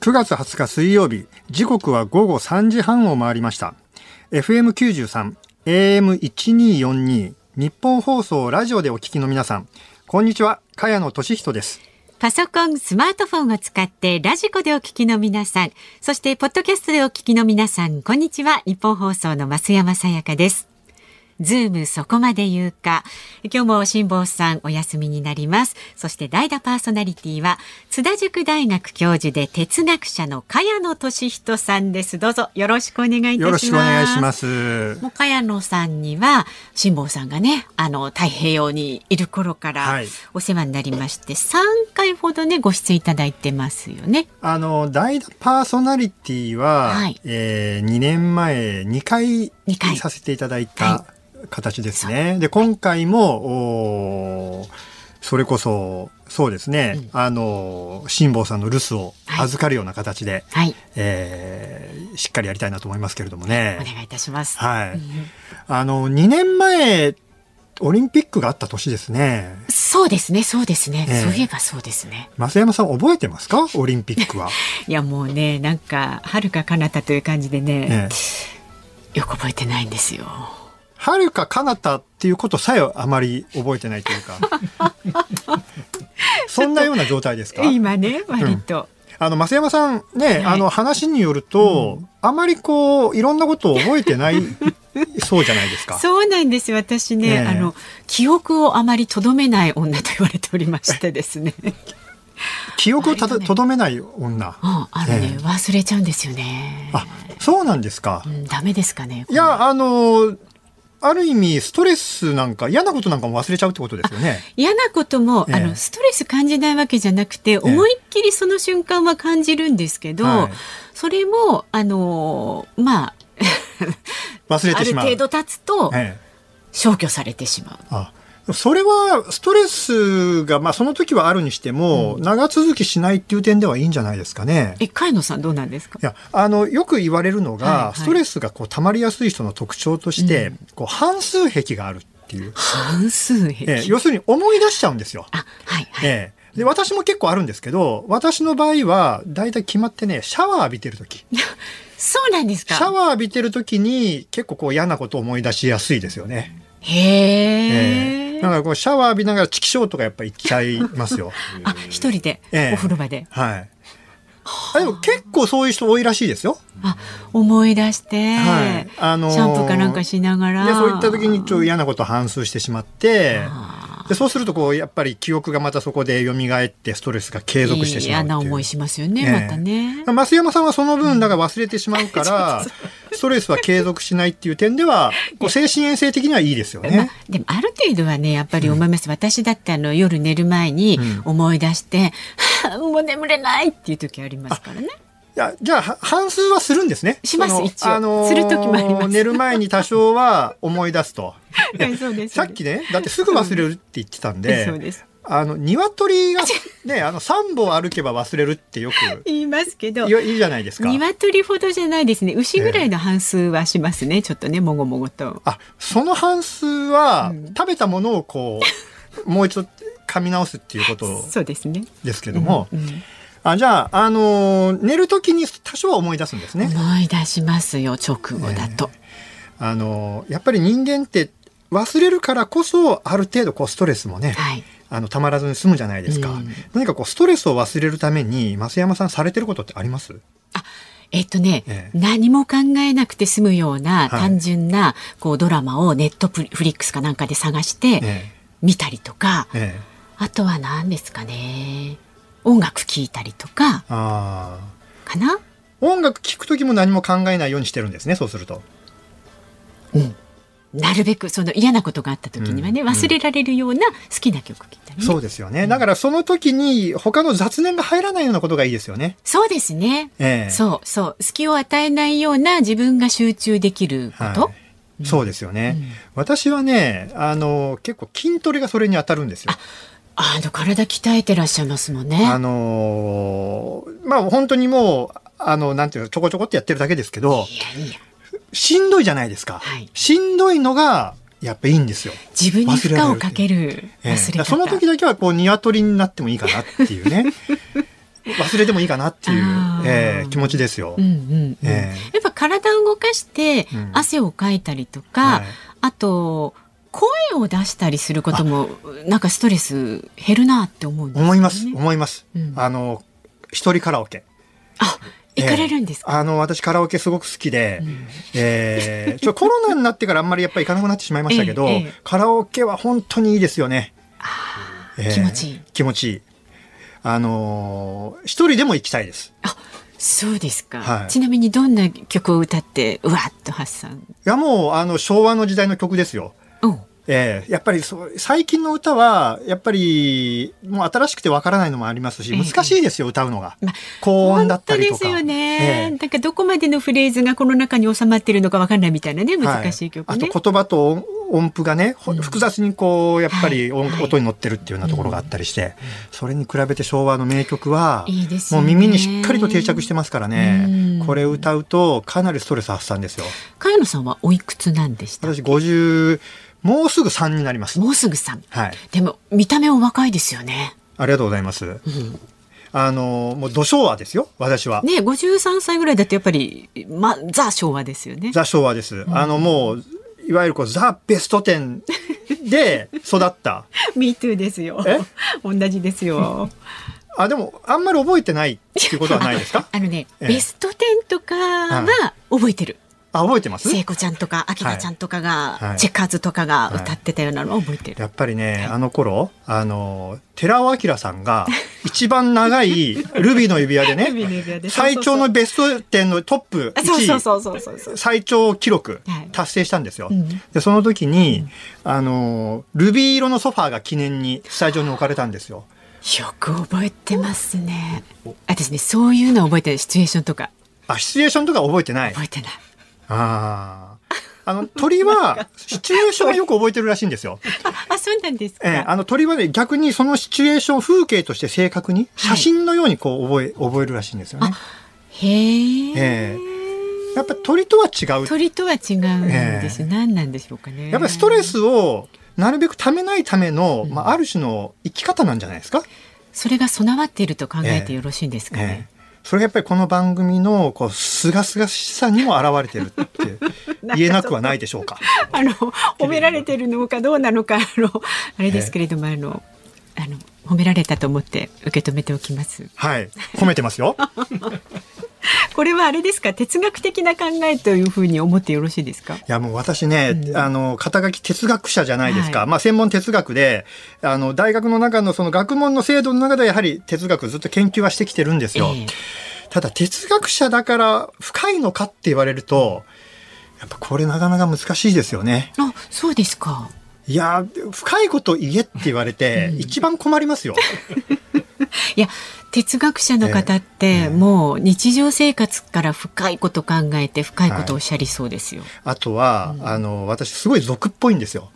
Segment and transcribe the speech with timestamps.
[0.00, 3.74] 9月20日水曜日、時刻は午後3時半を回りました。
[4.30, 5.34] FM93、
[5.66, 9.68] AM1242、ニッポン放送ラジオでお聞きの皆さん、
[10.06, 11.82] こんにちは、茅野俊人です。
[12.18, 20.69] パソコン、スマートフォンを使ってラジコでお聞きの皆さん、そしてポッドキャストでお聞きの皆さん、こんにちは、ニッポン放送の増山さやかです。
[21.40, 23.02] ズームそこまで言うか。
[23.42, 25.74] 今日も辛坊さんお休みになります。
[25.96, 27.58] そして代打パーソナリティは
[27.88, 32.18] 津田塾大学教授で哲学者の茅野俊人さんです。
[32.18, 33.44] どうぞよろしくお願いいたします。
[33.44, 34.98] よろしくお願いします。
[35.00, 41.58] もう茅野さんには辛坊さんがね、あの太平洋にいる頃からはいお世話になりまして、3
[41.94, 44.26] 回ほどねご出演いただいてますよね。
[44.42, 51.04] あの、代打パーソナリティは、はいえー2年前2回二回させていただいはた
[51.48, 52.38] 形ですね。
[52.38, 53.36] で、今回も、
[54.60, 54.68] おー
[55.22, 63.78] それこそ、そうですね、あの、辛坊さんの留守をはい預かるような形で、はい、えーしっかりやりたいなと思いますけれどもおね。
[63.84, 64.58] 願いいたします。
[64.58, 65.00] はい。
[65.68, 67.14] あの、2年前、
[67.82, 69.54] オリンピックがあった年ですね。
[69.68, 72.28] そうですね、そうですね、ええそういえばそうですね。
[72.38, 73.66] 増山さん覚えてますか？
[73.74, 74.48] オリンピックは。
[74.88, 78.08] いやもうね、なんか遥か彼方という感じでね、え
[79.14, 80.24] えよく覚えてないんですよ。
[81.00, 84.38] はるか彼方っていうことさえあまり覚えてないというか。
[86.46, 87.62] そんなような状態ですか？
[87.64, 88.86] 今ね、割と。
[89.18, 94.42] あの、増山さんね、いあの話によると、あまりこう、いろんなことを覚えてない
[95.24, 95.96] そうじゃないですか。
[96.00, 97.74] そうなんです私ね、ええあの
[98.06, 101.54] 記憶をあまりとどめない女と言われておりましてですね。
[102.76, 104.18] 記憶をた割とどめない女。
[104.62, 106.90] うん、あのね、ええ忘れちゃうんですよね。
[106.92, 107.06] あ、
[107.38, 108.28] そうなんですかう。
[108.28, 109.26] ん、ダメですかね。
[109.30, 110.34] いや、あの、
[111.02, 114.40] ある意味、ストレスなんか、嫌なことなんかも忘れちゃうってことですよね。
[114.56, 120.52] 嫌なことも、ええあのストレス感じないわけじゃなくて、思いっきりその瞬間は感じるんですけど、はい
[120.92, 123.14] それもあのまあ
[123.80, 123.94] ある
[124.50, 125.06] 忘れてしまう。
[125.08, 126.30] 程度経つとええ
[126.72, 127.78] 消去されてしまう。
[127.90, 128.12] あ
[128.52, 134.76] それはストレスが、まあ、その時はあるにしても、長続きしないっていう点ではいいんじゃないですかね。
[134.80, 135.98] え、海野さんどうなんですか？
[136.02, 136.04] い。
[136.04, 143.64] やあのよく言われるのが、はいはいストレスがこう溜まりやすい人の特徴として、うんこう半数癖があるっていう、半数癖？
[143.66, 145.26] ええ要するに思い出しちゃうんですよ。
[145.32, 146.08] あ、はいはい。
[146.08, 151.24] ええで私も結構あるんですけど私の場合は大体決まってねシャワー浴びてる時
[151.96, 152.74] そうなんですか？
[152.74, 156.60] シャワー浴びてる時に結構こう嫌なことを思い出しやすいですよね。
[156.80, 158.34] へえ。
[158.34, 161.32] ええだからこうシャワー浴びながらチキショーとかやっぱ言っちゃいますよ。
[161.64, 163.26] あ、一人で、ええお風呂場で。
[163.30, 163.68] はい。
[164.74, 166.58] あでも結構そういう人多いらしいですよ。
[166.82, 166.96] あ、
[167.32, 170.64] 思い出して、はいあのーシャンプーかなんかしながら。
[170.66, 173.79] でそういった時にちょっと嫌なことを反数してしまってあ
[174.10, 178.26] でそうするとこうやっぱり記憶がまたそこで蘇ってストレスが継続してしまうう。
[178.26, 179.32] な思いしますよね、ええ。
[179.32, 180.02] またね。
[180.04, 182.66] 増山さんはその分だから忘れてしまうから、
[183.14, 191.22] ストレスは継続しないっていう点では こう精神衛生的にはいいですよまあね。、でもある程度はねやっぱり思います、私だってあの夜寝る前にうん。
[191.26, 192.12] 思い出して、
[192.64, 194.88] は あもう眠れないっていう時ありますからね。
[194.88, 194.90] い
[195.34, 197.18] やじゃあは半数はするんですね。
[197.24, 198.28] します一応。
[198.28, 199.08] する時もあります。
[199.08, 201.34] 寝る前に多少は思い出すと。
[201.78, 202.34] はいそうです。
[202.34, 204.66] さっきねだってすぐ忘れるって言ってたんで。
[204.66, 205.04] そうです。
[205.22, 206.42] あの鶏が
[206.86, 209.22] ね あの三歩歩けば忘れるってよく。
[209.26, 210.88] 言いますけどいいいじゃないですか。
[210.88, 212.34] 鶏ほどじゃないですね。
[212.34, 215.42] 牛ぐらいの半数はしますね、ちょっとねもごもごと。
[215.44, 217.54] あその半数は、うん。
[217.54, 218.60] 食べたものをこ
[219.26, 219.66] う もう一度
[220.08, 221.84] 噛み直すっていうことそうですね。
[222.02, 223.02] ですけども、うんうん
[223.42, 226.70] あじゃあ、あのー寝る時に多少は思い出すんですね。
[226.74, 228.90] 思い出しますよ直後だと、
[229.58, 231.30] あのーやっぱり人間って
[231.70, 234.64] 忘れるからこそある程度こうストレスもね、はい。
[234.92, 236.30] あのたまらずに済むじゃないですか。
[236.30, 236.48] うん。
[236.74, 240.20] 何かこうストレスを忘れるために増山さんされてることってあります？
[241.12, 241.98] えっとね、ええ。
[241.98, 244.20] 何も考えなくて済むようなはい。
[244.20, 249.80] 単純なこうドラマをネットフリックスかなんかで探してえ見たりとか、えええ。
[250.18, 251.96] あとは何ですかね
[252.44, 254.58] 音楽聴いたりとかあ
[255.04, 255.38] かな？
[255.80, 258.14] ー音楽聴く時も何も考えないようにしてるんですね。
[258.14, 258.62] そうすると。
[260.72, 262.88] なるべくその嫌なことがあった時にはね、うん。
[262.88, 265.04] 忘れられるような好きな曲聴いたりね。
[265.04, 265.66] そうですよね。
[265.66, 269.16] だからその時に他の雑念が入らないようなことがいいですよね。
[269.24, 270.50] そうですね、ええ。
[270.50, 271.22] そうそう。
[271.22, 275.06] 隙を与えないような自分が集中できること、はい。
[275.06, 275.78] そうですよね、
[276.14, 279.54] 私はねあの結構筋トレがそれに当たるんですよ。
[280.16, 282.26] あの体鍛えてらっしゃいますもんね。
[282.26, 287.98] あのーまあ本当にもうあのなんていうのちょこちょこってやってるだけですけどいやいや。
[288.52, 289.88] しんどいじゃないですか、はい。
[289.94, 292.14] しんどいのがやっぱいいんですよ。
[292.38, 294.12] 自分に負荷をかけるええ。
[294.14, 297.26] 忘れ方、その時だけはこう鶏になってもいいかなっていうね。
[298.38, 299.44] 忘れてもいいかなっていう、
[299.86, 300.94] えー、気持ちですよ。
[300.98, 301.58] うんうんうん。
[301.62, 305.42] えー、やっぱ体を動かして汗をかいたりとか、うんはい、
[305.80, 306.54] あと
[306.92, 308.68] 声を出したりすることも
[309.06, 312.26] なんかストレス減るなって思うんです、ね、思います思います。
[312.34, 313.02] うん、あの
[313.52, 314.24] 一人カラオケ。
[314.78, 314.98] あ
[315.36, 323.94] 行かれるんですか、えー、あの私カラオケすごく好きで、うん、えー、ちょコロナになってからあんまりやっぱり行かなくなってしまいましたけど、えーえー、カラオケは本当にいいですよね。
[324.98, 325.60] えー、気持ちいい。
[325.72, 326.20] 気持ちいい。
[327.02, 329.32] あのー、一人でも行きたいです。
[329.42, 329.56] あ
[329.96, 334.02] そうですか、はい、ちなみにどんな曲を歌ってうわっと発散？
[334.08, 336.34] いやもうあの昭和の時代の曲ですよ。
[337.06, 345.04] えー、やっぱりそう最近の歌はやっぱりもう新しくてわからないのもありますし難しいですよ、歌うのが、まあ、高音だったりとか。
[345.04, 350.12] ですよね、えー、なんかどこまでのフレーズがこの中に収まっているのかわからないみたいなね難しい曲、ね。
[350.12, 355.74] はい、あと言葉と音符がね、複雑にこうやっぱり音,、音に乗ってるっていうようなところがあったりして、
[356.10, 358.06] それに比べて昭和の名曲は
[358.50, 361.00] もう耳にしっかりと定着してますからね。
[361.06, 363.24] これ歌うとかなりストレス発散ですよ。
[363.58, 366.20] 茅野さんはおいくつなんでした私50
[366.62, 367.78] もうすぐ3になります。
[367.80, 368.40] もうすぐ3。
[368.50, 368.72] はい。
[368.92, 370.76] でも、見た目お若いですよね。
[370.96, 371.64] ありがとうございます。
[371.66, 371.80] うん
[372.72, 374.80] あの、もう、土昭和ですよ、私は。
[374.82, 378.30] ね、53歳ぐらいだとやっぱり、ま、ザ昭和ですよね。
[378.32, 378.94] ザ昭和です。
[378.94, 379.84] うん、あの、もう、
[380.28, 381.80] いわゆるこう、ザ・ベスト10
[382.48, 383.64] で育った。
[383.96, 384.84] Me too ですよ。
[384.86, 385.00] え？
[385.42, 386.48] 同じですよ。
[387.18, 389.66] あ、でも、あんまり覚えてないっていうことはないですか？
[389.72, 390.72] あのね、ベスト10
[391.08, 392.76] とかは覚えてる。
[393.12, 393.68] あ覚えてます？
[393.68, 401.46] 聖子ちゃんとか秋田ちゃんとかが、はい、チェッカーズとかが歌ってたようなのを覚えてる、やっぱりね、あの頃あの寺尾明さんが
[401.84, 404.12] 一番長いルビーの指輪でね
[404.68, 407.96] 最長のベスト10のトップ1位。
[407.96, 409.00] 最長記録
[409.32, 411.46] 達成したんですよ、はい、でその時に、
[411.84, 415.64] うん、あのルビー色のソファーが記念にスタジオに置かれたんですよ。
[416.18, 418.02] よく覚えてますね。
[418.46, 419.78] 私ねそういうの覚えてる。
[419.78, 420.50] シチュエーションとか。
[420.86, 422.12] あシチュエーションとか覚えてない。
[422.12, 422.50] 覚えてない
[423.10, 423.90] ああ。
[424.46, 427.38] あの鳥は シチュエーションはよく覚えてるらしいんですよ。
[427.88, 428.68] あ、そうなんですか。
[428.68, 434.52] えー、あの鳥はね逆にそのシチュエーション風景として正確に写真のようにこう覚え、はい、覚えるらしいんですよね。
[435.10, 435.92] へえ。
[435.96, 436.50] えー
[437.16, 438.28] やっぱ鳥とは違う。
[438.28, 439.82] 鳥とは違うんです。
[439.82, 440.90] えー、何なんでしょうかね。
[440.90, 445.82] やっぱりストレスをなるべくためないための、まあある種の生き方なんじゃないですか。
[446.32, 448.88] それが備わっていると考えてよろしいんですかね。
[448.92, 453.38] えーそれがやっぱりこの番組のこうすがすがしさにも表れてるって
[453.96, 454.98] 言えなくはないでしょうか。
[455.32, 457.90] あの褒められてるのかどうなのかあの
[458.38, 459.42] あれですけれども、あの
[459.96, 462.68] あの褒められたと思って受け止めておきます。
[462.74, 463.96] はい褒めてますよ。
[465.54, 466.32] これはあれですか？
[466.34, 469.14] 哲学的な考えというふうに思ってよろしいですか？
[469.16, 473.66] いやもう私ね、うん、あの肩書き哲学者じゃないですか、はい、まあ専門哲学で
[474.02, 478.88] あの大学の中のその学問の制度の中でやはり哲学ずっと研究はしてきてるんですよ、えー、
[479.50, 482.84] ただ哲学者だから深いのかって言われると
[483.60, 485.52] やっぱこれなかなか難しいですよね。
[485.58, 486.70] あそうですか。
[487.06, 490.54] いや深いこと言えって言われて、一番困りますよ
[491.96, 492.08] いや
[492.50, 498.62] 哲学者の方って、もう日常生活から深いこと考えて深いことをおっしゃりそうですよ。
[498.62, 501.50] はい、あとは、うん、あの私すごい俗っぽいんですよ。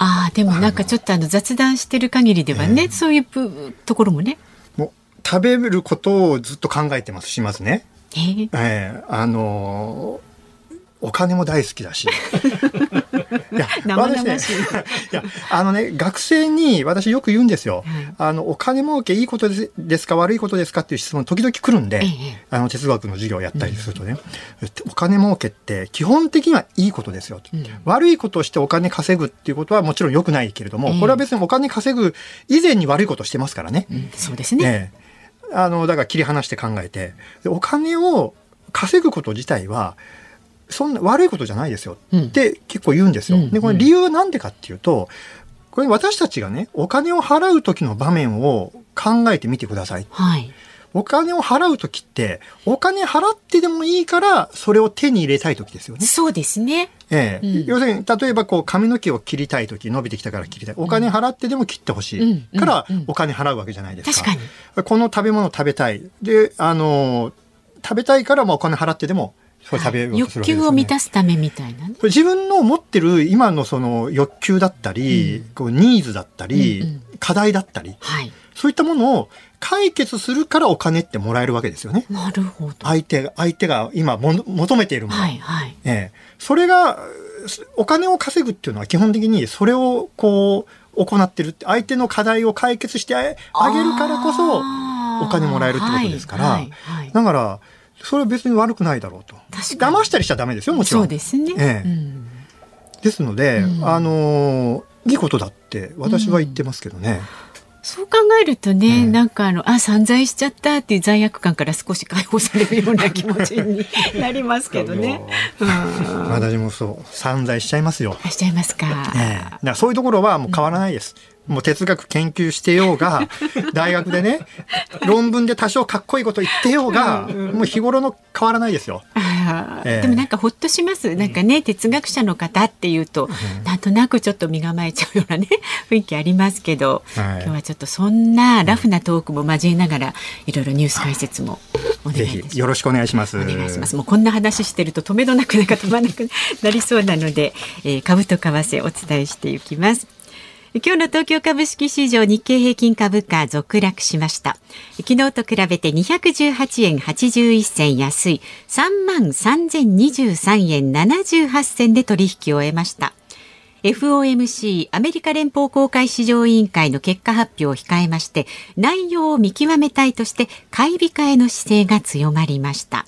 [0.00, 4.38] ああでもなんかちょっとあの雑談してる限りではね、えー、そういうところもね。
[4.76, 4.90] もう
[5.24, 7.84] 食べることをずっと考えてますしますね。
[8.16, 10.20] えー、えー、あの
[11.00, 12.08] お金も大好きだし。
[13.52, 14.36] いや、私ね、
[15.12, 17.84] いや、あのね、学生に私よく言うんですよ。
[18.18, 22.02] あの、お金儲けいいことですか悪いことですかっていう質問時々来るんで、
[22.50, 24.16] あの、哲学の授業をやったりするとね、
[24.86, 27.40] お金儲けって基本的にはいいことですよ。
[27.84, 32.14] 悪いことをしてお金稼ぐっていうことはもちろん良くないけれども、これは別にお金稼ぐ
[32.48, 33.86] 以前に悪いことしてますからね。
[34.14, 34.92] そうですね。
[35.52, 37.14] あの、だから切り離して考えて、
[37.46, 38.34] お金を
[38.72, 39.96] 稼ぐこと自体は、
[40.70, 41.96] そんな悪いことじゃないですよ。
[42.14, 43.48] って結構言うんですよ。
[43.50, 45.08] でこれ理由は何でかっていうと
[45.70, 50.06] これ私たちがねお金を払う時の場面を考えてみてください。
[50.10, 50.52] はい、
[50.92, 56.04] お金を払う時ってお金払ってでもいいからそれを手に入れたい時ですよね。
[56.04, 56.90] そうですね。
[57.10, 60.74] ええ、うん、要するに例えばこう髪の毛を切りたい時伸びてきたから切りたい。
[60.76, 64.32] お金払ってでも切ってほしいからお金払うわけじゃないですか。
[64.74, 66.02] かこの食べ物食べたい。
[66.22, 67.32] であの
[67.84, 69.34] 食べたいからまあお金払ってでも
[69.72, 79.28] 欲求を満たすためみたいな、ね、自分の持ってる今のその欲求だったり、うん、こうニーズだったり、うんうん、課題だったり、はい、そういったものを
[79.60, 82.06] 解決するからお金ってもらえるわけですよね。
[82.08, 82.74] なるほど。
[82.82, 85.20] 相手が、相手が今も求めているもの。
[85.20, 85.76] はいはい。
[85.84, 86.12] ええ。
[86.38, 86.98] それが、
[87.76, 93.36] お金を稼ぐっていうのは基本的にそれをこう行ってるって、相手の課題を解決してあげる
[93.96, 94.58] からこそ、
[95.24, 97.60] お金もらえるってことですから、はいはい、だから
[98.02, 99.36] それは別に悪くないだろうと。
[99.56, 101.02] 騙したりしちゃダメですよもちろん。
[101.02, 102.28] そうですね、ええ、うん、
[103.02, 107.82] ですので、うん、あのいいことだって私は言ってますけどね、うん。
[107.82, 113.84] そう考えるとね、なんかあの、あ、散財しちゃったっていう罪悪感から少し解放されるような気持ちに
[114.20, 115.20] なりますけどね。
[116.28, 118.16] 私もそう、散財しちゃいますよ。
[118.30, 119.12] しちゃいますか。
[119.16, 121.14] ええ、だそういうところはもう変わらないです。
[121.32, 123.28] うんもう哲学研究してようが、
[123.72, 124.40] 大学でね、
[125.06, 129.02] 論文で多少かっこいいこと言ってようが、もう日頃の変わらないですよ。
[129.84, 131.14] えー、でもなんかほっとします。
[131.14, 135.48] なんかね、哲学者の方っていうと、うん、なんとなくちょっと身構えちゃうようなね、
[135.90, 140.14] 雰囲気ありますけど、はい、今日はちょっとそんなラフなトークも交えながら、
[140.46, 141.58] いろいろニュース解説も
[142.04, 142.58] お願いします。
[142.58, 143.38] よろしくお願いします。
[143.38, 143.96] お願いします。
[143.96, 146.28] もうこんな話してると止めどなくなんか止まらなく
[146.62, 150.17] なりそうなので、えー、株と為替お伝えしていきます。
[150.74, 154.58] 今日の東京株式市場日経平均株価続落しました。
[154.98, 158.42] 昨日と比べて218円81銭安い。
[158.68, 163.14] 3万3023円78銭で取引を終えました。
[163.82, 168.46] FOMC アメリカ連邦公開市場委員会の結果発表を控えまして
[168.76, 173.06] 内容を見極めたいとして買い控えの姿勢が強まりました。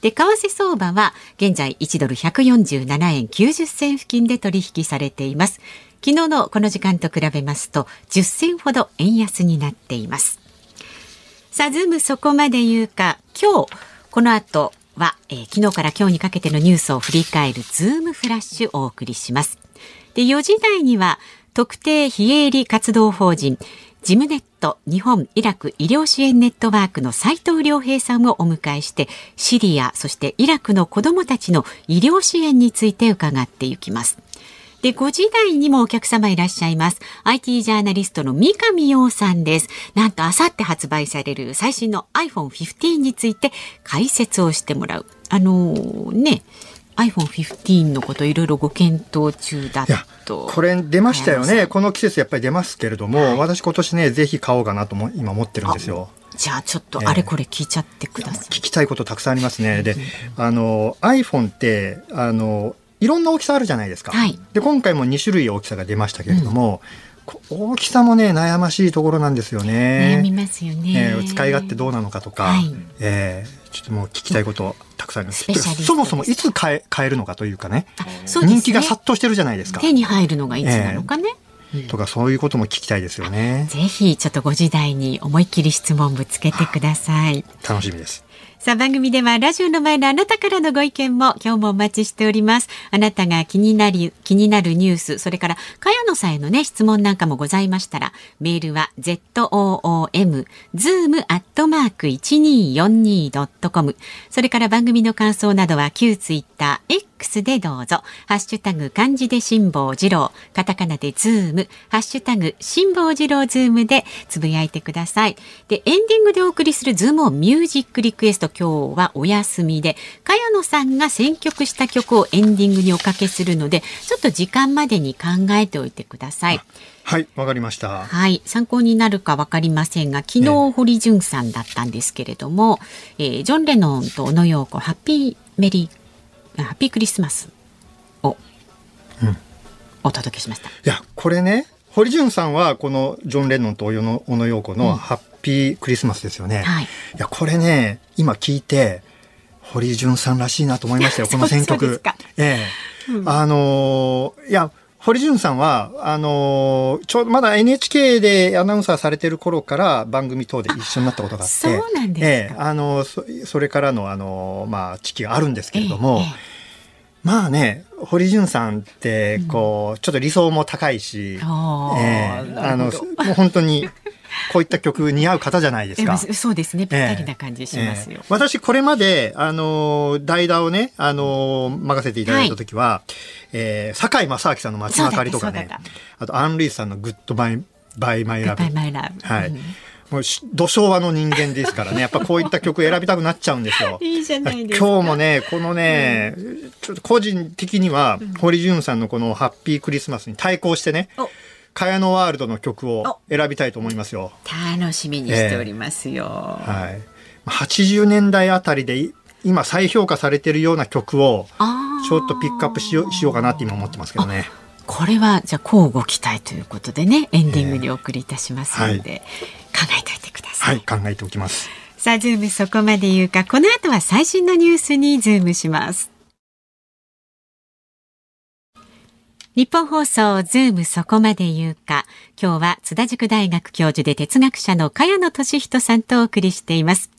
[0.00, 5.60] で為替相場は現在1ドル147円90銭付近で取引されています。
[6.04, 10.40] 昨日のこの時間と比べますと10銭ほど円安になっています。
[11.52, 13.72] さあズームそこまで言うか今日
[14.10, 19.58] この後は、えー、昨日から今日にかけてのニュースを振り返るズームフラッシュをお送りします。
[20.14, 21.18] で4時台には
[21.54, 23.56] 特定非営利活動法人
[24.02, 34.18] ジムネット日本イラク医療支援ネットワークの斉藤良平さんをお迎えしてシリアそしてイラクの子どもたちの医療支援について伺っていきます。
[34.82, 36.98] で、5時台にもお客様いらっしゃいます。
[37.24, 39.68] IT ジャーナリストの三上洋さんです。
[39.94, 43.52] なんと、あさって発売される最新の iPhone 15について
[43.84, 45.06] 解説をしてもらう。
[45.28, 46.42] あのー、ね、
[46.96, 49.86] iPhone15 のこといろいろご検討中だ
[50.24, 50.50] と。
[50.52, 51.68] これ出ましたよね。
[51.68, 56.10] この季節やっぱり出ますけれども、はい、私今年ねぜひ買おうかなとも今思ってるんですよ。
[56.36, 59.82] じゃあちょっとあれこれ聞いちゃってください、えー、聞きたいことたくさんありますね。
[59.82, 59.96] で
[60.36, 64.12] あの iPhone ってあのいろんな大きさあるじゃないですか。
[64.12, 66.80] はい、で今回も2種類大きさが出ましたけれども、
[67.50, 70.18] うん、大きさもね悩ましいところなんですよね。
[70.20, 71.12] 悩みますよね。
[71.12, 75.82] えー、使い勝手どうなのかとか、はい、えー、ちょっともう聞きたいことたくさんあります。
[75.82, 79.80] そもそもいつ買え買えるのかというかね、ね人気が殺到してるじゃないですか。
[79.80, 81.24] 手に入るのがいつなのかね。
[81.74, 83.66] えー、とかそういうことも聞きたいですよね。
[83.68, 87.44] ぜひちょっとご時代に思いっきり質問ぶつけてください。
[87.68, 88.24] 楽しみです。
[88.62, 92.68] さあ番組ではラジオの前のあなたからのご意見も今日もお待ちしております。
[92.92, 103.96] あなたが気になり、気になるニュース、それから茅野さんへのね、質問なんかもございましたら、メールは zoom、zoom アットマーク 1242.com。
[104.30, 107.00] それから番組の感想などは旧ツイッター、
[107.42, 108.02] でどうぞ。
[108.26, 115.36] ハッシュタグ漢字で辛坊治郎、カタカナでズーム、ハッシュタグ辛坊治郎ズームでつぶやいてください。
[115.68, 126.60] で、エンディングでお送りするズームをミュージックリクエスト今日はお休みで、茅野さんが選曲した曲をエンディングにおかけするので、ちょっと時間までに考えておいてください。
[127.04, 128.04] はい、わかりました。
[128.04, 132.78] はい、参考になるかわかりませんが、昨日、堀潤さんだったんですけれども、
[133.18, 136.01] えー、ジョン・レノンと小野洋子、ハッピーメリー
[136.56, 137.48] ハッピークリスマス
[138.22, 138.36] を、
[139.22, 139.36] うん、
[140.02, 140.68] お届けしました。
[140.68, 143.92] いや、これね、堀潤さんはこのジョン・レノンと小
[144.36, 146.56] 野洋子のハッピークリスマスですよね。
[146.56, 146.86] うんはい、い
[147.18, 149.02] や、これね、今聞いて、
[149.60, 152.02] 堀潤さんらしいなと思いましたよ、この選曲。
[152.36, 152.58] え
[153.08, 154.70] えうん、あのー、いや、
[155.04, 166.26] 堀潤さんは、あのー、ちょうどまだ NHK でアナウンサーされてる頃から番組等で一緒になったことがあって、そうなんですええ、あのそ、それからの、あの、まあ、時期があるんですけれども、ええ、
[167.24, 172.90] まあね、堀潤さんって、こう、うん、ちょっと理想も高いし、ええ、あの、も
[173.32, 173.88] う本当に、
[174.52, 176.16] こういった曲似合う方じゃないですか。
[176.18, 176.86] そうですね。
[176.86, 178.16] ぴったりな感じしますよ。
[178.16, 183.12] えーえー、私、これまで、あの、代打をね、あの、任せていただいた時は、はい、
[183.52, 185.68] えー、堺正章さんの街明かりとかね、
[186.18, 187.62] あと、アン・ルイスさんのグッドバイ、
[187.96, 188.62] バイマイラブ。
[188.62, 189.26] バイマイラブ。
[189.26, 189.48] はい。
[189.48, 189.60] うん
[190.12, 193.98] もう土昭和の人間ですからね、やっぱこういった曲選びたくなっちゃうんですよ。
[194.04, 194.86] いいじゃないですか。
[194.86, 201.08] 今日もね、このね、うん、ちょっと個人的には、堀潤さんのこのハッピークリスマスに対抗してね、
[201.74, 204.32] 茅野ワールドの曲を選びたいと思いますよ。
[204.78, 206.58] 楽しみにしておりますよ。
[206.62, 207.00] えー、はい。
[207.46, 209.10] 80年代あたりで
[209.44, 211.46] 今再評価されているような曲を
[212.08, 214.44] ちょっとピックアップしよしようかなって今思ってますけどね。
[214.86, 219.24] これはじゃあ乞うご期待ということでねエンディングにお送りいたしますので、えーはい、考
[219.98, 220.76] えておいてください。
[220.76, 221.68] はい、考えておきます。
[221.96, 226.10] さあ、ズームそこまで言うか、この後は最新のニュースにズームします。
[229.54, 232.06] ニッポン放送ズームそこまで言うか。
[232.40, 237.10] 今日は津田塾大学教授で哲学者の茅野俊人さんとお送りしています。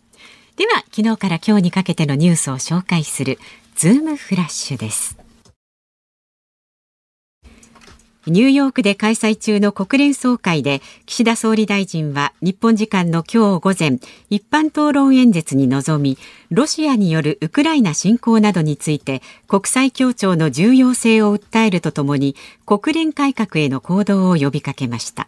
[0.56, 3.38] では、昨日から今日にかけてのニュースを紹介する
[3.76, 5.23] ズームフラッシュです。
[8.26, 14.00] ニューヨークで開催中の国連総会で岸田総理大臣は日本時間の今日午前
[14.30, 16.18] 一般討論演説に臨み
[16.50, 25.28] ロシアによるウクライナ侵攻などについて国際協調の重要性を訴えるとともに国連改革への行動を呼びかけました。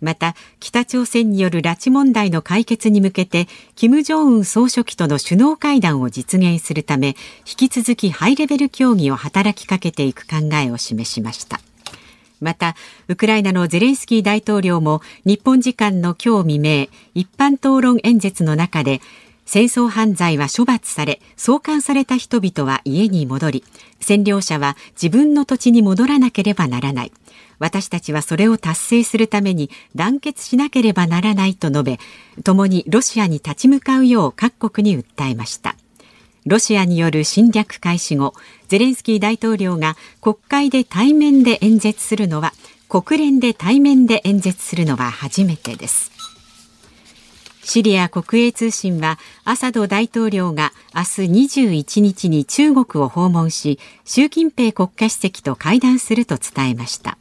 [0.00, 11.60] また北朝鮮による拉致問題の解決に向けて金正恩総書記との首脳会談を実現するため引き続きハイレベル協議を働きかけていく考えを示しました。
[12.40, 12.76] また、
[13.08, 19.00] ウクライナのゼレンスキー大統領も日本時間の今日未明、一般討論演説の中で、
[19.44, 23.64] 戦争犯罪は処罰され、送還された人々は家に戻り、
[23.98, 27.12] 占領者は自分の土地に戻らなければならない。
[27.58, 31.98] 私たちはそれを達成するために団結しなければならないと述べ、
[32.44, 35.76] 共にロシアに立ち向かうよう各国に訴えました。
[36.46, 38.34] ロシアによる侵略開始後、
[38.68, 42.52] ゼレンスキー大統領が国会で対面で演説するのは、
[42.88, 46.18] 国連で対面で演説するのは初めてです。
[47.68, 57.18] シリア国営通信はアサド大統領が明日21日に中国を訪問し習近平国家主席と会談すると伝えました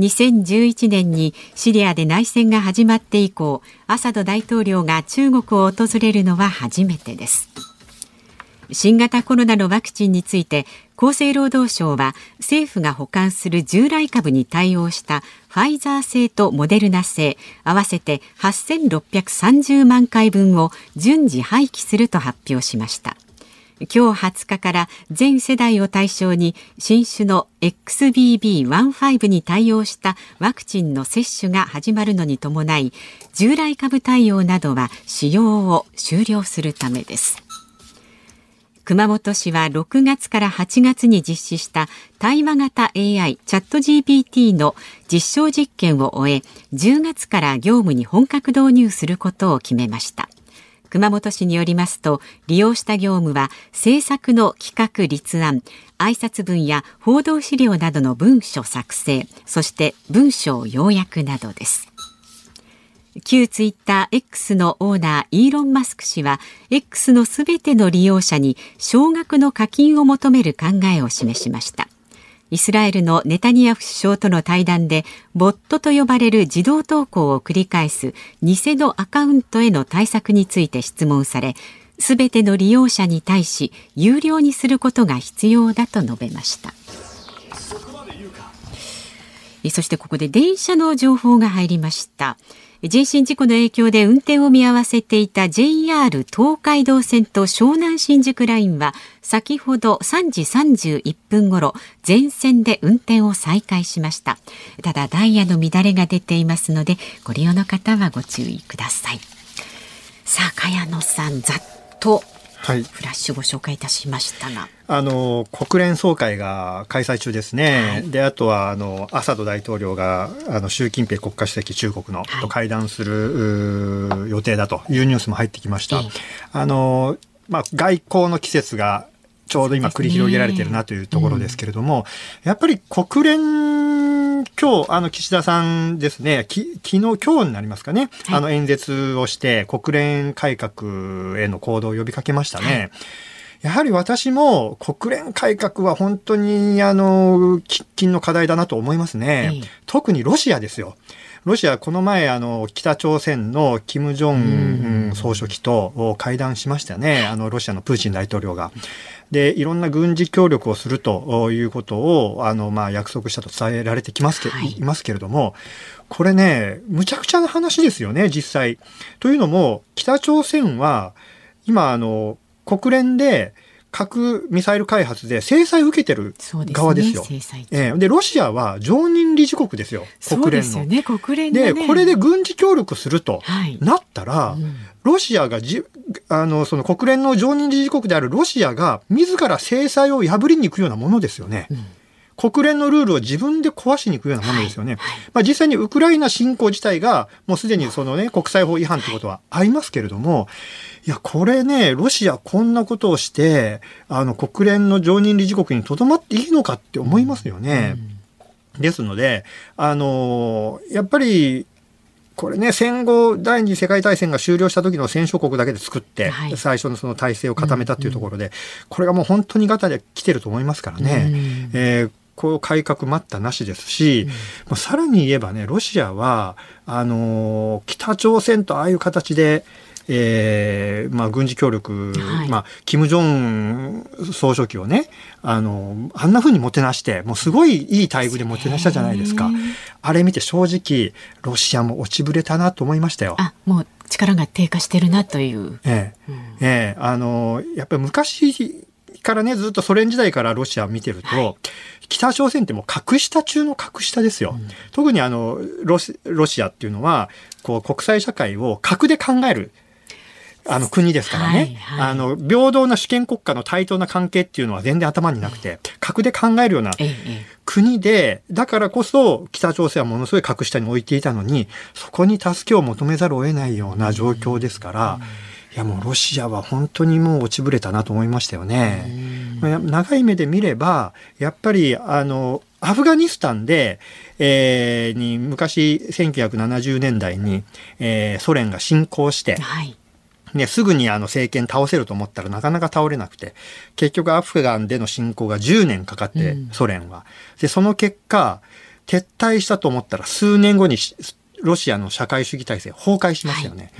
[0.00, 7.48] 2011年にシリアで内戦が始まって以降アサド大統領が中国を訪れるのは初めてです
[8.70, 23.16] 新型コロナのワクチンについて厚生労働省は政府が保管する従来株に対応したファイザー製とモデルナ製合わせて8630万回分を順次廃棄すると発表しました。
[23.80, 32.92] 今日20日から全世代を対象に新種の XBB.1.5 に対応したワクチンの接種が始まるのに伴い
[33.34, 37.47] 従来株対応などは使用を終了するためです。
[38.88, 44.74] 熊本市は6月から8月に実施した対話型 AI チャット GPT の
[45.12, 50.30] 実証実験を終え10月から業務に本格導入することを決めました。
[50.88, 55.62] 熊本市によりますと利用した業務は政策の企画立案
[55.98, 61.92] 挨拶文や報道資料などの文書作成そして文章要約などです。
[63.24, 71.88] 旧ツイッター X のオーナーイーロン・マスク氏は X のすべての利用者に少額の課金を求める考えを示しました。
[72.50, 75.04] イスラエルのネタニヤフ首相との対談で
[75.34, 81.54] ボットと呼ばれる自動投稿を繰り返す偽のアカウントへの対策について質問され
[81.98, 86.72] すべての利用者に対し有料にすることが必要だと述べました。
[89.70, 92.38] そしてここで電車の情報が入りました。
[92.82, 104.38] 人身事故の影響で運転を見合わせていた JR 東海道線と湘南新宿ラインは先ほど3時31分ごろ全線で運転を再開しました。
[104.82, 109.18] ただダイヤの乱れが出ていますのでご利用の方はご注意ください。
[110.24, 111.62] さあ茅野さんざっ
[111.98, 112.22] と
[112.58, 114.77] はい、フラッシュご紹介いたしましたが。
[114.90, 126.00] あの国連総会が開催中ですね、はい、であとはあのアサド大統領があの習近平国家主席、中国の、はい、と会談する予定だというニュースも入ってきました。
[126.52, 127.18] あの
[127.50, 129.06] まあ、外交の季節が
[129.46, 132.04] ちょうど今繰り広げられてるなというところですけれども、
[132.44, 142.66] うん、やっぱり国連、今日、あの、岸田さんですね、き昨日、今日になりますかね、はい、あの、演説をして、国連改革への行動を呼びかけましたね。
[142.66, 142.90] はい
[143.62, 149.62] やはり私も国連改革は本当にあの喫緊の課題だなと思いますね。
[149.86, 150.96] 特にロシアですよ。
[151.44, 157.26] ロシア、この前、あの、北朝鮮の金正恩総書記と会談しましたよね。
[157.26, 158.70] あの、ロシアのプーチン大統領が。
[159.30, 165.54] で、いろんな軍事協力をするということを、あの、まあ、約束したと伝えられてきますけ、はい、いますけれども、
[166.08, 168.78] これね、むちゃくちゃな話ですよね、実際。
[169.20, 171.14] というのも、北朝鮮は、
[171.66, 172.36] 今、あの、
[172.76, 173.54] 国連で、
[173.90, 176.34] 核ミサイル開発で制裁を受けてる
[176.72, 177.24] 側ですよ。
[177.24, 180.84] で、ねえー、でロシアは常任理事国ですよ、国連の。
[180.84, 183.42] ね、国連で、ね、これで軍事協力すると
[183.80, 185.84] なったら、はいうん、ロシアがじ
[186.28, 191.66] あのその国連の常任理事国であるロシアが自ら制裁を破りに行くようなものですよね。
[191.70, 191.86] うん
[192.38, 194.96] 国連のルールを自分で壊しに行くようなものですよね。
[195.34, 200.46] まあ実際にウクライナ侵攻自体がもうすでにそのね、国際法違反ってことはありますけれども、
[201.04, 207.96] いや、これね、ロシアこんなことをして、あの、国連の常任理事国にとどまっていいのかって思いますよね。
[208.78, 209.44] ですので、
[209.76, 211.66] あの、やっぱり、
[212.36, 218.56] これね、戦後第二次世界大戦が終了した時の戦勝国だけで作って、はい、最初のその体制を固めたっていうところで、うんうん、
[218.90, 221.26] これがもう本当にガタで来てると思いますからね。
[221.26, 224.28] うん、えーこう改革待ったなしですし、
[224.70, 229.64] うん、さらに言えばね、ロシアは、あの北朝鮮とああいう形で、
[230.10, 235.10] えーまあ、軍事協力、はい、まあ、キム・ジョン総書記をね、
[235.42, 239.50] あの、あんなふうにもてなして、もうすごいいい待遇でもてなしたじゃないですか。
[240.00, 243.34] あれ見て正直、ロシアも落ちぶれたなと思いましたよ。
[243.38, 245.78] あ、もう力が低下してるなという。
[245.84, 248.87] ええ、うん、ええ、あの、やっぱり昔
[249.28, 251.54] からね、ずっとソ連時代からロシアを見てると、はい、
[252.08, 254.56] 北朝鮮ってもう格下中の格下ですよ。
[254.58, 257.28] うん、特にあのロシ、ロシアっていうのは、
[257.62, 259.70] こう国際社会を格で考える。
[260.70, 266.90] あの国ですからね、はいはい、あの平等な主権国家の対等な関係っていうのは全然頭になくて格で考えるような
[267.64, 275.18] 国でだからこそ北朝鮮はものすごい格下に置いていたのにそこに助けを求めざるを得ないような状況ですから。
[275.22, 275.47] い
[275.78, 279.10] やもうロシアは本当にもう落ちぶれたなと思いましたよね。
[279.60, 283.98] 長い目で見ればやっぱりあのアフガニスタンで、
[284.38, 287.64] えー、に昔1970年代に、
[287.98, 289.96] えー、ソ連が侵攻して、はい、
[290.54, 293.54] ね、すぐにあの政権倒せると思ったらなかなか倒れなくて、
[293.96, 297.26] 結局アフガンでの侵攻が10年かかって、ソ連は。
[297.60, 298.60] で、その結果、
[299.06, 300.96] 撤退したと思ったら数年後に
[301.62, 303.84] ロシアの社会主義体制崩壊しましたよね。
[303.84, 303.92] はい、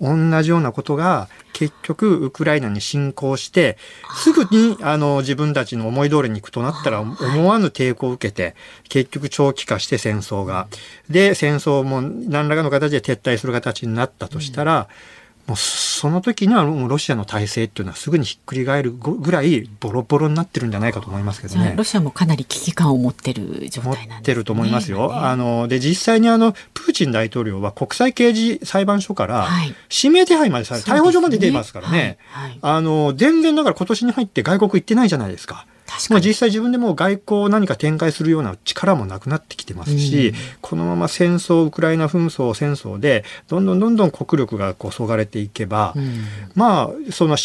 [0.00, 3.78] 同じようなことが結局ウクライナに侵攻して
[4.16, 7.16] すぐにあの自分たちの思い通りに行くとなったら思
[7.48, 8.54] わぬ抵抗を受けて
[8.88, 10.68] 結局長期化して戦争が。
[11.08, 14.88] で戦争も何らかの形で撤退する形になったとしたら、
[15.46, 21.74] もうその時にはもうロシアの体制っていうのはすぐにひっくり返るぐらいボロボロになってるんじゃないかと思いますけどね。
[21.76, 24.14] ロシアもかなり危機感を持ってる状態なんですね。
[24.14, 25.08] 持ってると思いますよ。
[25.12, 29.48] ね、あので実際にあのプーチン大統領は国際刑事裁判所から、
[29.90, 32.18] 指名手配までされ、逮捕状まで出てますからね。
[32.30, 35.66] はいはい、あの全然だから今年に入って外国行ってないじゃないですか。
[36.10, 47.36] まあ、実際自分でも外交を何か展開するような力もなくなってきてますし、うん、このまま戦争ウクライナ紛争戦争でどんどんどんどん国力がこうそがれていけば、うん、まあその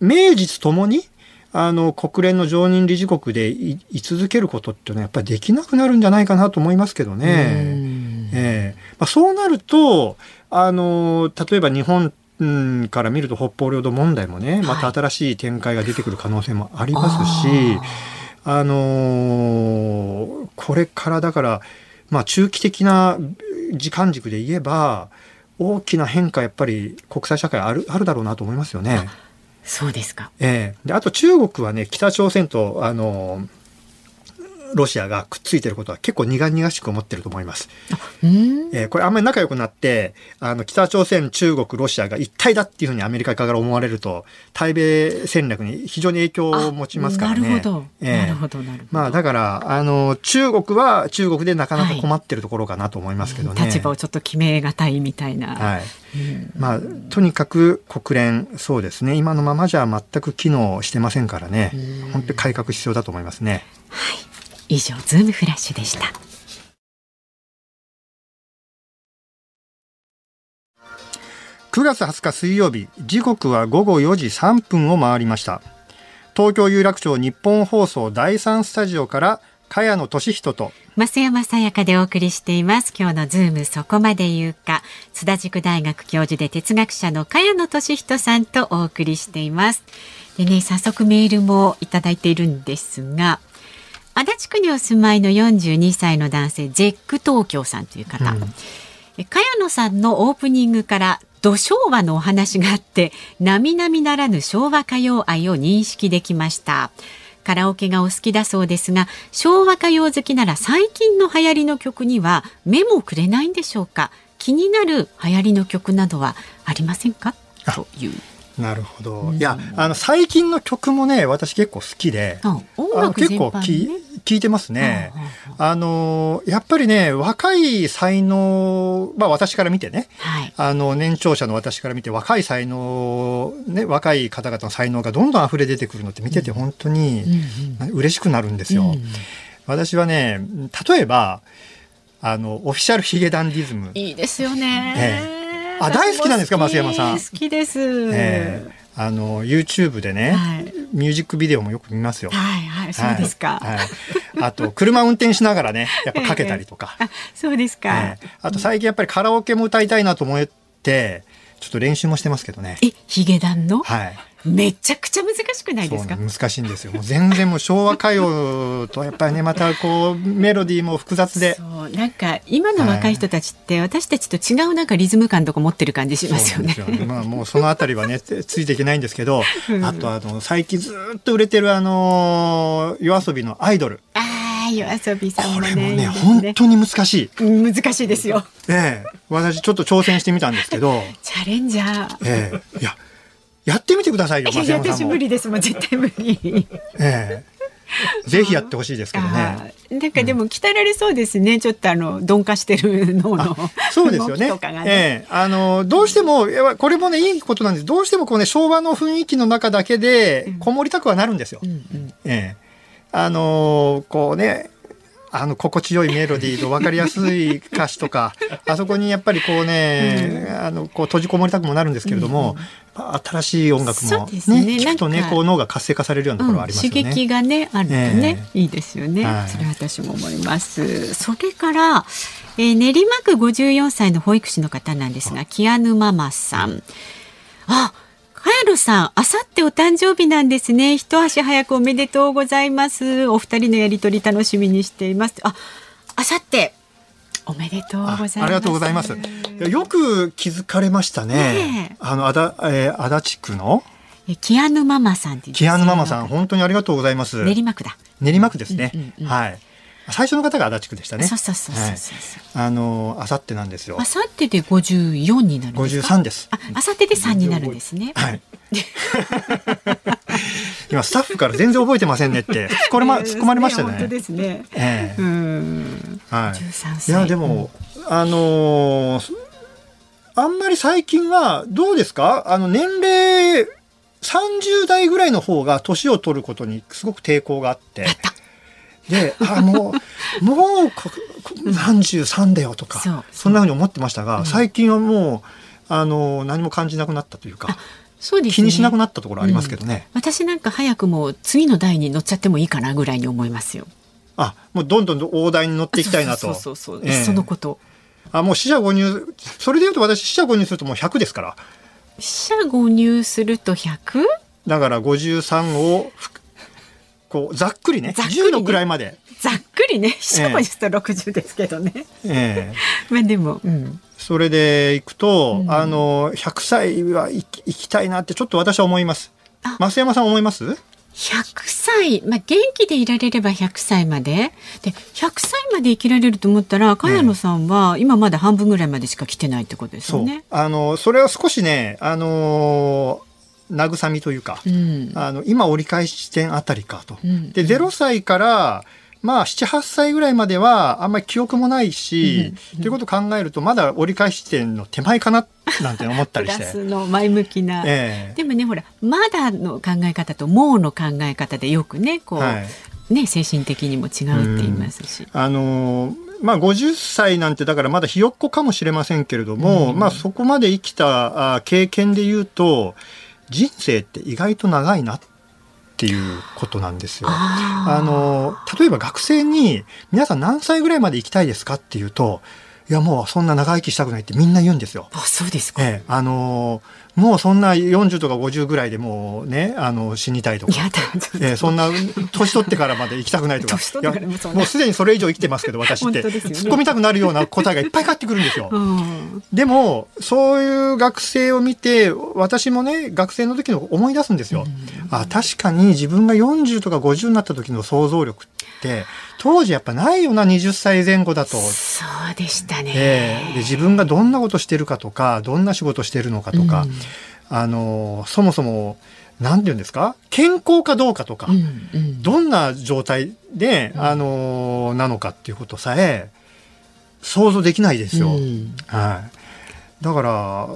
[0.00, 1.02] 名実ともに
[1.52, 7.62] あの国連の常任理事国でい続けることっていうのはやっぱりできなくなるんじゃないかなと思いますけどね。
[7.64, 10.16] うん、えー、まあ、そうなると
[10.50, 17.80] あの例えば日本うん、から見ると北方領土問題もね、また新しい展開が出てくる可能性もありますし、はい、
[18.44, 21.60] あのー、これからだから、
[22.10, 23.18] まあ中期的な
[23.72, 25.08] 時間軸で言えば、
[25.58, 29.08] 大きな変化やっぱり国際社会あるあるだろうなと思いますよね。
[29.64, 30.30] そうですか。
[30.38, 33.57] ええー、であと中国はね北朝鮮とあのー
[34.74, 37.68] ロシアがくっついてることは結構苦々しく思ってると思います。
[38.72, 47.40] えー、これあんまり仲良くなってあの北朝鮮中国ロシアが一体だっていうふうにアメリカから思われると対米戦略に非常に影響を持ちますからね。
[47.40, 48.84] なるほど、えー、なるほどなるほど。
[48.90, 53.60] まあだからあの中国は中国でなかなか困ってるところかなと思いますけどね。
[53.60, 55.54] はい、立場をちょっと決めがたいみたいな。
[55.54, 55.82] はい。
[56.14, 61.72] うん、まあとにかく国連そうですね今のままじゃ全く機能してませんからね。
[62.12, 63.64] 本当に改革必要だと思いますね。
[63.88, 64.37] はい。
[64.68, 66.12] 以上ズームフラッシュでした。
[71.72, 75.62] 9月20日水曜日時刻は午後4時3分を回りました。
[76.36, 82.92] 東京有楽町ニッポン放送第3スタジオから萱野稔人と増山さやかでお送りしています。
[82.98, 84.82] 今日のズームそこまで言うか。
[85.12, 89.84] 津田塾大学教授で哲学者の萱野稔人さんとお送りしています。
[90.36, 93.38] でね早速メールもいただいているんですが
[94.18, 98.40] 足立区にお住まいの42歳の男性ゼック東京さんという方、うん、
[99.24, 106.90] 茅野さんのオープニングから土昭和のお話があって並々ならぬ昭和歌謡愛を認識できました。
[107.44, 114.10] カラオケがお好きだそうですが昭和歌謡好きなら最近の流行りの曲には目もくれないんでしょうか？
[114.38, 117.36] 気になる流行りの曲などはありませんか？
[117.72, 118.12] という。
[118.60, 119.32] なるほど。
[119.34, 122.40] いや、あの、最近の曲もね、私結構好きで、
[123.14, 123.88] 結構き
[124.28, 125.10] 聞いてますね。
[125.56, 137.24] あの、やっぱりね、若い才能、まあ私から見てね、はい、あの、年長者の私から見て、若い才能、ね、若い方々の才能がどんどん溢れ出てくるのって見てて本当に
[137.92, 138.94] 嬉しくなるんですよ。
[139.66, 140.40] 私はね
[140.88, 141.40] 例えば
[142.20, 143.90] あのオフィシャルヒゲダンディズム。
[143.94, 145.84] いいですよね、ええ。
[145.84, 147.18] あ大好きなんですか増山さん。
[147.18, 147.80] 好きです、
[148.12, 148.70] ええ。
[148.96, 150.64] あの YouTube でね、はい。
[150.92, 152.30] ミュージックビデオもよく見ますよ。
[152.32, 153.76] はいはいそうですか、はい。
[153.76, 153.88] はい
[154.42, 158.28] あと車運転しながらねやっぱかけたりとか、あそうですか、ええ。
[158.42, 160.48] あと最近やっぱりカラオケも歌いたいなと思っ
[160.82, 161.22] て
[161.60, 162.78] ちょっと練習もしてますけどね。
[162.82, 164.18] えヒゲダンの、はい。
[164.44, 166.14] めちゃくちゃ難しくないですか？
[166.14, 166.92] ね難しいんですよ。
[166.92, 171.54] もう全然もう昭和歌謡とやっぱりねまたこうメロディーも複雑で。
[171.54, 176.74] そうなんか今の若い人たちって私たちと違うなんかリズム感とか持ってる感じしますよね。
[176.78, 179.42] よまあもうそのあたりはねつ ついていけないんですけど、
[179.82, 184.00] あとあの最近ずっと売れてるあの夜遊びのアイドル。
[184.14, 184.37] ああ
[184.76, 187.30] 夜遊びさんもねこれもね本当に難しい。
[187.40, 188.46] うん難しいですよ。
[188.68, 189.18] ええ。
[189.28, 192.16] 私ちょっと挑戦してみたんですけど、チャレンジャー。
[192.24, 192.80] ええ。
[192.80, 192.96] いや
[193.64, 195.18] やってみてくださいよ松山私無。
[195.18, 196.66] 理ですもん絶対無理。
[196.98, 197.58] ええ。
[198.26, 199.74] ぜひやってほしいですけどあね。
[199.90, 203.56] ーなんかでも鍛えられそうですね、ちょっとあの鈍化してる脳の。
[203.90, 204.50] そうですよね。
[204.50, 205.26] ね、ええ。
[205.30, 207.86] あのどうしてもこれもねいいことなんです。
[207.86, 211.60] どうしてもこうね昭和の雰囲気の中だけでこもりたくはなるんですよ。
[211.62, 212.12] うんうん。
[212.26, 212.67] ええ
[213.12, 214.70] あのこうね
[215.30, 218.32] あの心地よいメロディーと分かりやすい歌詞とか
[218.66, 222.56] あそこにやっぱりこうね、あのこう閉じこもりたくもなるんですけれども、
[222.94, 224.76] 新しい音楽もねね。
[224.76, 227.02] 聞くとねこう脳が活性化されるようなところはありますよね。
[227.02, 229.48] 刺激がねあるとね、えいいですよね、はい。
[229.48, 231.14] それは私も思います。
[231.14, 232.06] それから、
[232.56, 236.82] えー練馬区54歳の保育士の方なんですがキアヌママさん。
[237.66, 237.92] あ
[238.40, 240.96] カヤロさん、あさってお誕生日なんですね。
[240.96, 243.26] 一足早くおめでとうございます。
[243.26, 245.34] お二人のやりとり楽しみにしています。
[245.42, 245.54] あ、
[246.14, 246.72] あさって。
[247.46, 248.40] おめでとうございます。
[248.40, 249.16] あありがとうございます。
[249.68, 251.34] よく気づかれましたね。
[251.34, 253.82] ねえあのあだ、えー、足立区の？
[254.28, 257.38] えキアヌママさんキアヌママさん本当にありがとうございます。
[257.38, 257.96] の練馬区だ。
[258.20, 258.92] 練馬区ですね。
[258.94, 259.58] うんうんうんはい。
[260.10, 261.26] 最初の方が足立区でしたね。
[261.26, 262.12] そうそうそうそうそ
[262.54, 264.04] うはいあのあさってなんですよあ。
[264.04, 266.48] さってで54になるんですか？53です。
[266.50, 268.12] あ、あさってで3になるんですね。
[268.14, 268.40] はい。
[270.90, 274.06] 今スタッフから全然覚えてませんねって突っ込ま 突っ込まれました本当ね。
[274.08, 274.64] ですね。
[274.74, 276.20] ええうん。
[276.30, 276.58] はい。
[276.58, 277.08] 13歳。
[277.08, 277.70] いやでも、
[278.08, 279.32] あのー
[280.34, 282.44] あんまり最近はどうですか？
[282.46, 283.66] あの年齢
[284.22, 288.32] 30代ぐらいの方が年を取ることにすごく抵抗があってあった。
[289.08, 289.94] であも
[290.42, 290.54] うも
[290.86, 291.10] うこ
[291.42, 297.78] こ33だよとかそんなふうに思ってましたが、うん最近はもうあの何も感じなくなったというか
[298.20, 298.54] そうですね。
[298.56, 303.86] 気にしなくなったところありますけどね、私なんか早くもう次の台に乗っちゃってもいいかなぐらいに思いますよ。
[304.36, 307.78] あもうどんどん大台に乗っていきたいなとそうそうそうそのこと。
[308.32, 311.56] あもう四捨五入それでいうと私四捨五入するともう100ですから
[312.18, 314.24] 四捨五入すると 100?
[314.66, 316.30] だから53をふ
[317.28, 318.48] こうざっくりねざっくりね。
[318.48, 320.16] 10の位まで、ざっくりね。
[320.20, 321.92] 四捨五入すると60ですけどね。
[322.24, 322.74] ええ。
[323.10, 324.00] まあでも、うん。
[324.16, 325.70] それでいくと、うん。
[325.70, 329.30] あの100歳は行き行きたいなってちょっと私は思います。
[329.62, 329.76] あ。
[329.78, 330.76] 増山さん思います
[331.14, 334.52] ？100歳、まあ、元気でいられれば100歳まで。
[334.82, 340.44] で100歳まで生きられると思ったら茅野さんは今まだ半分ぐらいまでしか来てないってことですよね。
[340.50, 343.22] あのそれは少しねあの
[343.70, 345.12] 慰みというか、うん。
[345.14, 347.18] あの今折り返し地点あたりかと。
[347.24, 347.52] うん。
[347.52, 348.84] で0歳から
[349.22, 355.46] まあ78歳ぐらいまではあんまり記憶もないし、ということを考えるとまだ折り返し地点の手前かな
[355.82, 356.64] なんて思ったプラりして。
[356.72, 358.34] スの前向きな、ええ。
[358.36, 362.64] でもねほらまだの考え方ともうの考え方でよくねこう、は
[363.10, 363.14] い。
[363.14, 365.26] ね精神的にも違うって言いますし。
[365.32, 369.98] あのーまあ、50歳なんてだからまだひよっこかもしれませんけれども、うん。
[369.98, 372.94] まあ、そこまで生きたあ経験で言うと
[373.50, 375.20] 人生って意外と長いなっ
[375.96, 377.28] ていうことなんですよ。
[377.30, 382.40] あの例えば学生に皆さん何歳ぐらいまで生きたいですかっていうと
[382.90, 385.08] いやもうそんな長生きしたくないってみんな言うんですよ。
[385.12, 385.82] あそうですか。
[385.82, 386.80] ええ、あの
[387.16, 390.72] もうそんな40とか50ぐらいでもうねあの死にたいとか。
[390.72, 391.00] やだ
[391.40, 391.90] ええ、そんな
[392.32, 394.12] 年取ってからまで行きたくないとか いや
[394.54, 398.68] もうすでにそれ以上生きてますけど私って、ね突っ込みたくなるような答えがいっぱい返ってくるんですよ。
[398.72, 404.64] うんでもそういう学生を見て私もね学生の時の思い出すんですよ。
[405.10, 408.57] あ確かに自分が40とか50になった時の想像力って
[409.38, 411.56] 当時やっぱないよな20歳前後だと。
[411.56, 412.92] そうでしたね。
[412.94, 413.52] ええ。
[413.54, 416.92] で自分がどんなことしてるかとかどんな仕事してるのかとか、うん。
[417.56, 418.98] あのそもそも
[419.40, 420.16] 何て言うんですか？
[420.30, 422.22] 健康かどうかとか、うんうん。
[422.22, 426.30] どんな状態で、あのなのかっていうことさえ
[427.22, 428.30] 想像できないですよ。
[428.30, 428.74] うん。
[428.86, 429.22] は
[430.00, 430.68] い、だから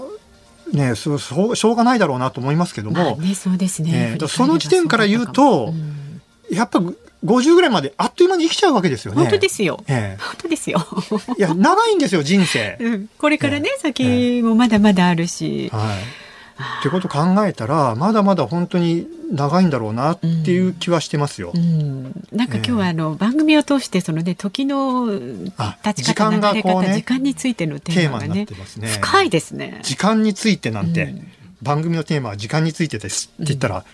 [0.73, 4.17] ねそうそうしょうがないだろうなと思いますけども、まあね、そうですね。
[4.21, 9.22] えその時点から言うとそうだったかもやっぱ50ぐらいまであっという間に生きちゃうわけですよね。
[9.22, 9.82] 本当ですよ。
[9.88, 10.85] え本当ですよ。
[11.38, 12.76] え、いや、長いんですよ、人生。
[12.80, 15.70] うんこれからね、ええ先もまだまだあるし。
[15.72, 16.22] はい。
[16.80, 21.50] ってこと考えたら、まだまだ本当に長いんだろうなっていう気はしてますよ。
[21.54, 25.08] うん、なんか今日はあの、番組を通してそのね時の
[25.56, 28.88] あ立ち時間方流れ方、時間についてのテテーマがねてますね。
[28.88, 29.80] 深いですね。
[29.82, 31.26] 時間についてなんて、うん
[31.62, 33.85] 番組のテーマは時間についてですって言ったら、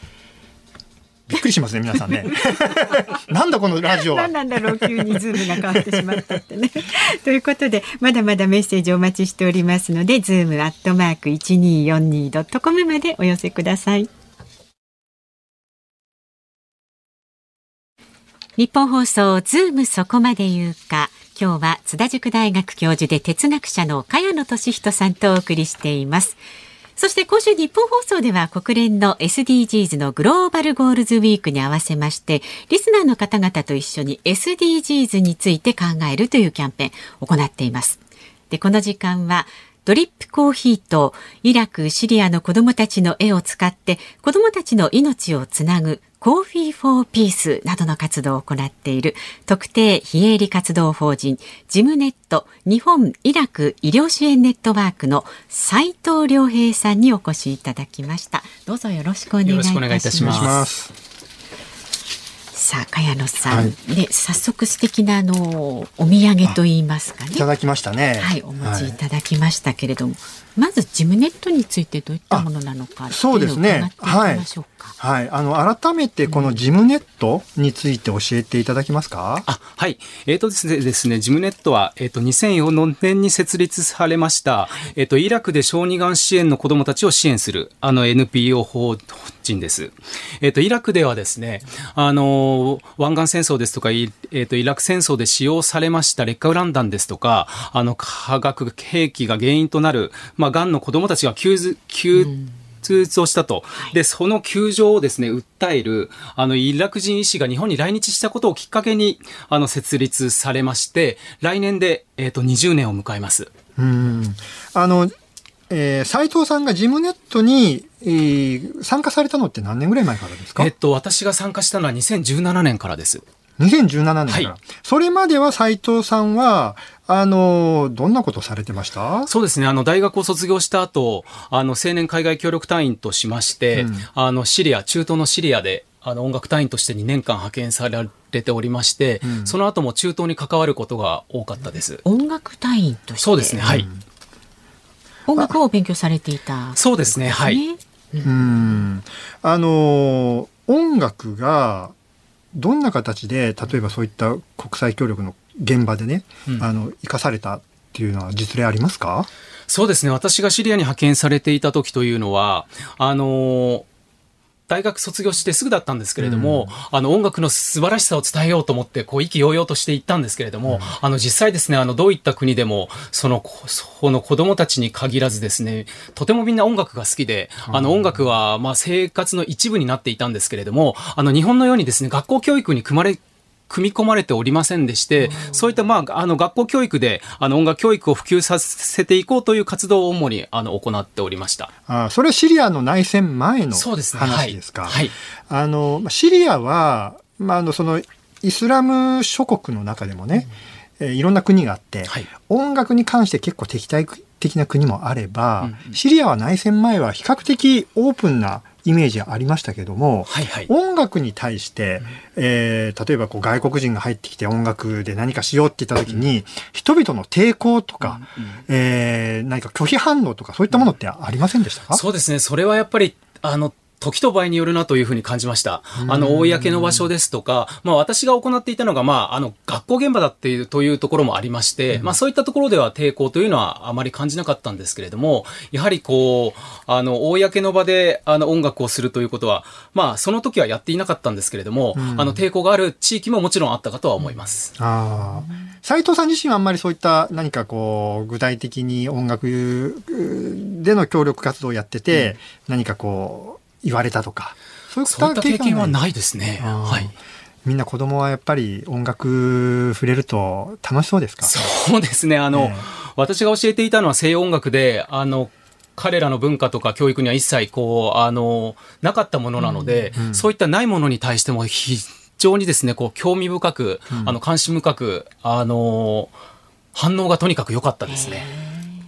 [1.28, 2.24] びっくりしますね、皆さんね。
[3.28, 4.32] なんだこのラジオは何。
[4.32, 6.70] なんだろう急にズームが変わってしまったってね。
[7.22, 14.08] ということでまだまだメッセージお待ちしておりますのでズームアットマーク一二四二ドットコムまでお寄せください。
[18.56, 21.10] ニッポン放送ズームそこまで言うか。
[21.40, 26.36] 今日は津田塾大学教授で哲学者の茅野俊人さんとお送りしています。
[26.98, 38.00] そして今週日本放送では国連の SDGs のグローバルゴールズウィークに合わせまして、リスナーの方々と一緒に SDGs について考えるというキャンペーンを行っています。
[38.50, 39.46] で、この時間は
[39.88, 49.14] ドリップコーヒーとイラク、シリアの子どもたちの絵を使って子どもたちの命をつなぐコーヒーフォーピースなどの活動を行っている
[49.46, 58.42] 特定非営利活動法人ジムネット日本イラク医療支援ネットワークの斉藤良平さんにお越しいただきました。
[58.66, 61.07] どうぞよろしくお願いいたします。
[62.68, 67.34] さあ、茅野さん、はいね、早速素敵なあのお土産と言いますかねい。
[67.34, 68.20] ただきましたね。
[68.22, 70.14] はい、お持ちいただきましたけれども、
[70.58, 74.88] まずジムネットについてどういったものなのかそうですねのを伺っていきましょうか。
[74.98, 75.30] はい。
[75.30, 79.42] あの、改めてこのジムネットについて教えていただけますか？
[79.46, 79.98] あはい。
[80.26, 88.96] えっ、とですね、ですね、ジムネットは、えっ、と、2004年に設立されました、えっ、と、イラクで小児がん支援の子供たちを支援する、あの、NPO 法
[89.44, 89.92] 人です。
[90.40, 91.60] えっ、と、イラクではですね、
[91.94, 102.26] あの、湾岸戦争ですとか、いえっ、と、イラク戦争で使用されました劣化ウラン弾ですとか、あの、化学兵器が原因となる、まあ、がんの子供たちが急ず、急、
[102.80, 103.64] 通をしたと。
[103.92, 113.50] で、その窮状をですね、訴える、あの、イラク人医師が日本に来日したことをきっかけに、あの、設立されまして、来年で、えっ、と、20年を迎えます。
[113.78, 114.22] うん。
[114.74, 115.10] あの、
[115.70, 123.22] えー、斉藤さんがジムネットに、えー参加されたのって何年ぐらい前からですか、えっと、私が参加したのは2017年からです。
[123.60, 129.26] 2017年から、はいそれまでは斉藤さんは、あの、どんなことされてました？
[129.26, 129.66] そうですね。
[129.66, 137.88] あの、大学を卒業した後、あの、青年海外協力隊員としまして、うんあの、シリア、中東のシリアで、あの、音楽隊員として2年間派遣さ
[138.30, 142.00] れておりまして、うんその後も中東に関わることが多かったです。
[142.04, 143.24] 音楽隊員として？
[143.24, 143.62] そうですね。
[143.62, 143.86] はい。
[145.26, 147.28] 音楽を勉強されていた、そうですね。
[147.28, 147.56] はい。
[147.58, 147.76] ね。
[148.14, 149.02] うん。
[149.42, 151.90] あの、音楽が、
[152.58, 157.60] どんな形で、例えばそういった国際協力の現場でね、うんあの、生かされたっ
[157.92, 159.26] ていうのは実例ありますか？
[159.66, 160.10] そうですね。
[160.10, 162.66] 私がシリアに派遣されていた時というのは、
[162.98, 163.82] あのー
[164.68, 183.18] 大学卒業してすぐだったんですけれども、あの音楽の素晴らしさを伝えようと思って、こう意気揚々としていったんですけれども、あの実際ですね、あのどういった国でも、その、こその子供たちに限らずですね、とてもみんな音楽が好きで、あの音楽はまあ生活の一部になっていたんですけれども、あの日本のようにですね、学校教育に組まれ
[183.68, 191.70] 組み込まれておりませんでして、そういった、まあ、あの、学校教育で、あの、音楽教育を普及させていこうという活動を主に、あの、行っておりました。
[191.86, 194.20] あそれはシリアの内戦前のそうですね。
[194.20, 194.82] 話ですか？
[194.82, 194.92] はい。
[194.92, 195.10] はい。
[195.50, 198.00] あの、まあシリアは、まあ、あの、その、
[198.42, 200.46] イスラム諸国の中でもね、
[201.00, 202.26] えーいろんな国があって、はい。
[202.48, 204.06] 音楽に関して結構敵対
[204.40, 205.94] 的な国もあれば、うんうん。
[205.94, 210.66] シリアは内戦前は比較的オープンなイメージありましたけども、はいはい。
[210.70, 212.00] 音楽に対して、
[212.36, 218.20] えー例えばこう外国人が入ってきて音楽で何かしようって言った時に、人々の抵抗とか、
[218.68, 222.38] えー何か拒否反応とかそういったものってありませんでしたか、そうですね。
[222.38, 225.82] それはやっぱり、あの、時と場合によるなというふうに感じました。
[226.08, 239.64] あの、公の場所ですとか、まあ私が行っていたのが、まあ、あの、学校現場だっていう、というところもありまして、まあそういったところでは抵抗というのはあまり感じなかったんですけれども、やはりこう、あの、公の場で、あの、音楽をするということは、
[239.94, 244.74] まあその時はやっていなかったんですけれども、うんあの、抵抗がある地域ももちろんあったかとは思います。
[244.78, 245.68] ああ。
[245.82, 252.36] 斉藤さん自身はあんまりそういった何かこう、具体的に音楽うでの協力活動をやってて、
[252.68, 254.54] 何かこう、言われたとか。
[254.90, 256.12] そういった経験はない。
[256.12, 256.60] ですね。
[256.62, 257.10] はい。
[257.66, 261.44] みんな子供はやっぱり音楽触れると楽しそうですか？
[261.46, 262.38] そうですね。
[262.38, 262.76] あの、ええ
[263.16, 265.50] 私が教えていたのは西洋音楽で、あの、
[265.96, 271.98] 彼らの文化とか教育には一切こう、あの、なかったものなので、うんうんそういったないものに対してもひ
[272.38, 276.28] 常にですね、こう、興味深く、あの、関心深く、あの、
[276.94, 278.46] 反応がとにかく良かったですね。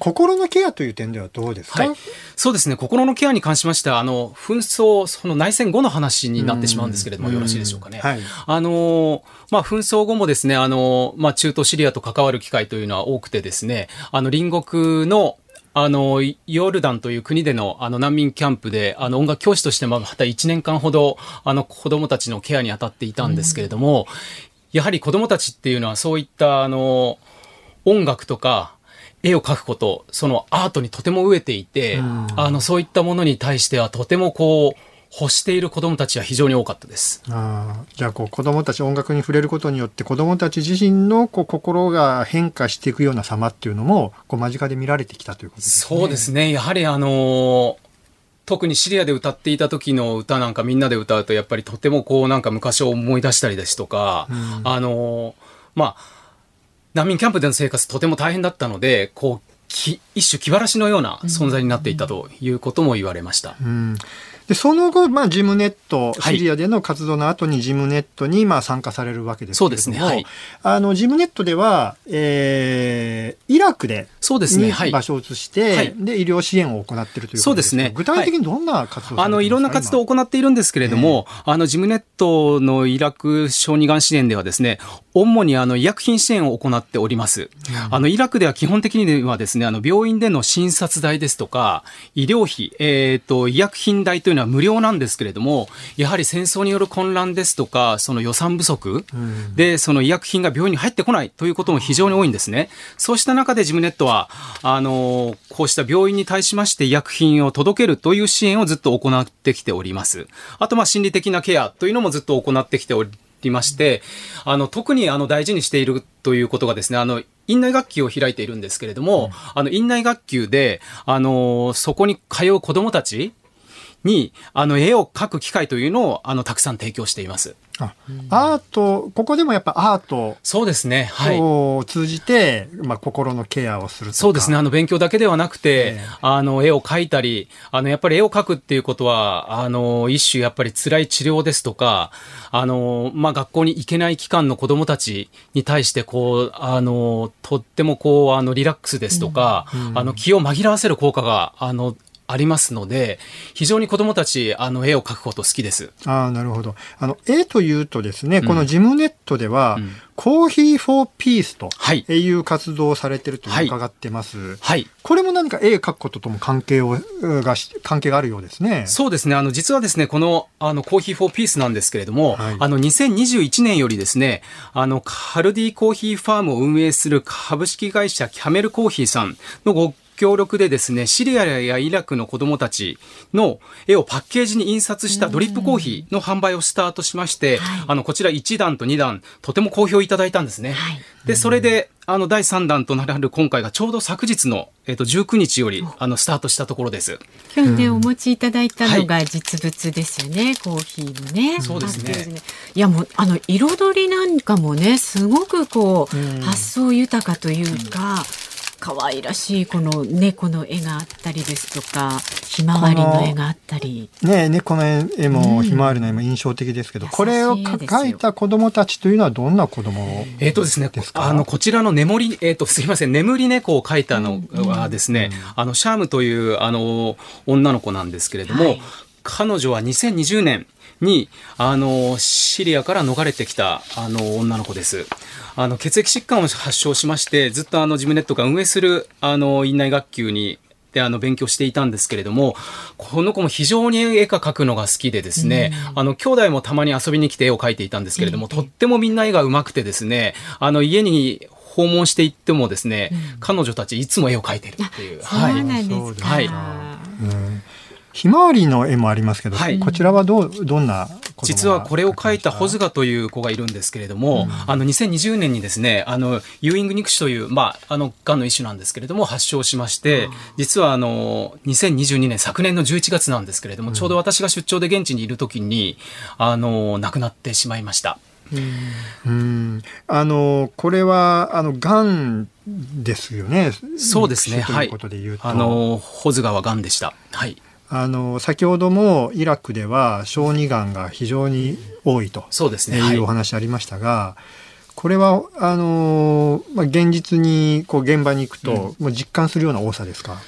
[0.00, 1.96] 心のケアという点ではどうですか、はい、
[2.34, 2.76] そうですね。
[2.76, 8.00] 心のケアに関しましてはあの紛争その内戦後の話になってしまうんですけれども、よろしいでしょうかね。
[8.00, 15.36] はい、あのまあ、紛争後もですねあの、まあ、中東シリアと関わる機会というのは多くてですねあの隣国の
[15.72, 24.08] あの、ヨルダンという国でのあの難民キャンプで、あの音楽教師としてまた1年間ほど、あの子供たちのケアに当たっていたんですけれども、
[24.72, 27.18] やはり子供たちっていうのはそういったあの、
[27.84, 28.74] 音楽とか、
[29.22, 32.00] 絵を描くこと、そのアートにとても飢えていて、
[32.36, 34.80] あの、そういったものに対してはとてもこう、
[35.12, 37.22] 欲している子どもたちは非常に多かったです。
[37.30, 45.98] あじゃあこう子どもたち音楽に触れることによって子どもたち自身のこう心が変化していくような様っていうのもこう間近で見られてきたということですね。
[45.98, 47.76] そうですねやはりあの
[48.46, 55.34] 特にシリアで歌っていた時の歌なんかみんなで歌うとやっぱりとてもこうなんか昔を思い出したりですとか、うん、あの
[55.74, 56.19] まあ
[56.94, 63.56] 難民キャンプでの生活とても大変だったので、こう、一種気晴らしのような存在になっていたということも言われました。
[63.62, 63.96] うん
[64.50, 70.00] でその後、まあ、ジムネット、シリアでの活動の後にジムネットにまあ参加されるわけですけれども、そうですね。
[70.00, 70.26] はい、
[70.64, 77.92] あのジムネットでは、えー、イラクでそうですね、はい、場所を移して、はい、で医療支援を行っているというそうですね。
[77.94, 84.80] 具体的にどんな活動、はい、あのいろんな活動を行っているんですけれども、あのジムネットのイラク小児がん支援ではですね、
[85.14, 87.42] 主にあの医薬品支援を行っております。
[87.42, 91.84] うん、あのイラクでは基本的にはですね、あの病院での診察代ですとか
[92.16, 99.04] 医療費、えっ、ー、と医薬品代というのは無料なんですけれども、やはり戦争による混乱ですとか、その予算不足
[99.54, 102.70] で、その医薬品が病院に入ってこないということも非常に多いんですね。
[102.96, 104.28] そうした中でジムネットは、
[104.62, 110.26] あの、こうした病院に対しまして医薬品を届けるという支援をずっと行ってきております。
[110.58, 113.10] あと、まあ、心理的なケアというのもずっと行ってきており
[113.42, 114.02] りまして、
[114.44, 123.32] あの、特にあの大事にしているということがですね、あの、院内学級を開いているんですけれども、うん、あの、院内学級で、あの、そこに通う子供たち
[124.04, 127.56] に、あの、絵を描く機会というのを、あの、たくさん提供しています。
[128.28, 131.04] アート、ここでもやっぱアートそうですね。
[131.04, 131.38] はい。
[131.40, 134.56] を通じて、まあ、心のケアをするそうですね。
[134.56, 142.10] あの、勉強だけではなくて、えー、あの、絵を描いたり、あの、やっぱり絵を描くっていうことは、あの、一種やっぱり辛い治療ですとか、
[142.50, 151.96] あの、まあ、学校に行けない期間の子供たちに対して、こう、あの、とってもこう、あの、リラックスですとか、うんうん、あの、気を紛らわせる効果が、あの、
[152.30, 153.18] ありますので、
[153.54, 155.92] 非常に子供たち、あの、絵を描くこと好きです。
[156.06, 156.74] ああ、なるほど。
[156.98, 161.70] あの、絵というとですね、うん、このジムネットでは、うん、コーヒーフォーピースと
[162.12, 164.56] いう活動をされてると伺ってます。
[164.58, 164.86] はい。
[165.02, 168.84] これも何か絵描くこととも関係を、が、関係があるようですね。
[168.86, 169.34] そうですね。
[169.34, 182.98] あの、実はですね、この、あの、コーヒーフォーピースなんですけれども、はい、あの、2021年よりですね、あの、カルディコーヒーファームを運営する株式会社キャメルコーヒーさんのご協力でですね、シリアやイラクの子供たち
[183.32, 190.72] の絵をパッケージに印刷したドリップコーヒーの販売をスタートしまして、はい、あの、こちら1段と2段、とても好評いただいたんですね。
[190.72, 197.18] はい、で、それで、あの、第3弾となる今回がちょうど昨日の、えっ、と、19日より、あの、スタートしたところです。
[197.56, 201.60] 今日ね、お持ちいただいたのが実物ですよね、はい、コーヒーのね。
[201.62, 202.26] そうですね。
[202.74, 208.26] いや、もう、あの、彩りなんかもね、すごくこう、発想豊かというか、
[208.80, 214.08] 可愛らしいこの猫の絵があったりですとかひまわりの絵があったり。
[214.22, 227.16] ね猫の絵もひまわりの絵も印象的ですけど、うん、これを描いた子供たちというのはどんな子供えっ、ー、とですねあのこちらの眠りえっ、ー、とすいません眠り猫を描いたのはですね、うん、あのシャームというあの
[227.46, 228.82] 女の子なんですけれども、はい、
[229.22, 230.66] 彼女は2020年
[231.00, 235.06] に、あの、シリアから逃れてきた、あの、女の子です。
[235.56, 240.58] あの、血液疾患を発症しまして、ずっとあの、ジムネットが運営する、あの、院内学級に、
[240.92, 242.56] で、あの、勉強していたんですけれども、
[242.96, 255.22] この子も非常に絵が描くのが好きでですね、あの、兄弟もたまに遊びに来て絵を描いていたんですけれども、とってもみんな絵が上手くてですね、あの、家に訪問していってもですね、うん、彼女たちいつも絵を描いてるっていう。
[255.22, 255.52] はい。
[255.52, 256.28] そうなんですか。
[256.28, 256.46] はい。
[256.46, 257.62] うん
[258.12, 261.08] ひまわりの絵もありますけど、はい、こちらはどうどんな
[261.42, 275.96] 実はこれを描いたホズガという子がいるんですけれども、うん、あの2020年にですねあのユーイング肉腫という、まあ、あのがんの一種なんですけれども発症しまして、うん、実はあの2022年昨年の11月なんですけれども、うん、ちょうど私が出張で現地にいる時に
[276.36, 278.18] あの亡くなってしまいました。
[279.24, 283.70] うんあのこれはあのがんですよね？
[283.96, 284.60] そうですね。
[284.60, 284.90] はい。
[285.42, 287.14] あのホズガはがんでした。
[287.30, 287.62] はい。
[287.92, 300.38] あの先ほどもイラクでは小児がんが非常に多いとそうですね、いうお話ありましたが、はい、これはあの、まあ、現実にこう現場に行くと、実感するような多さですか？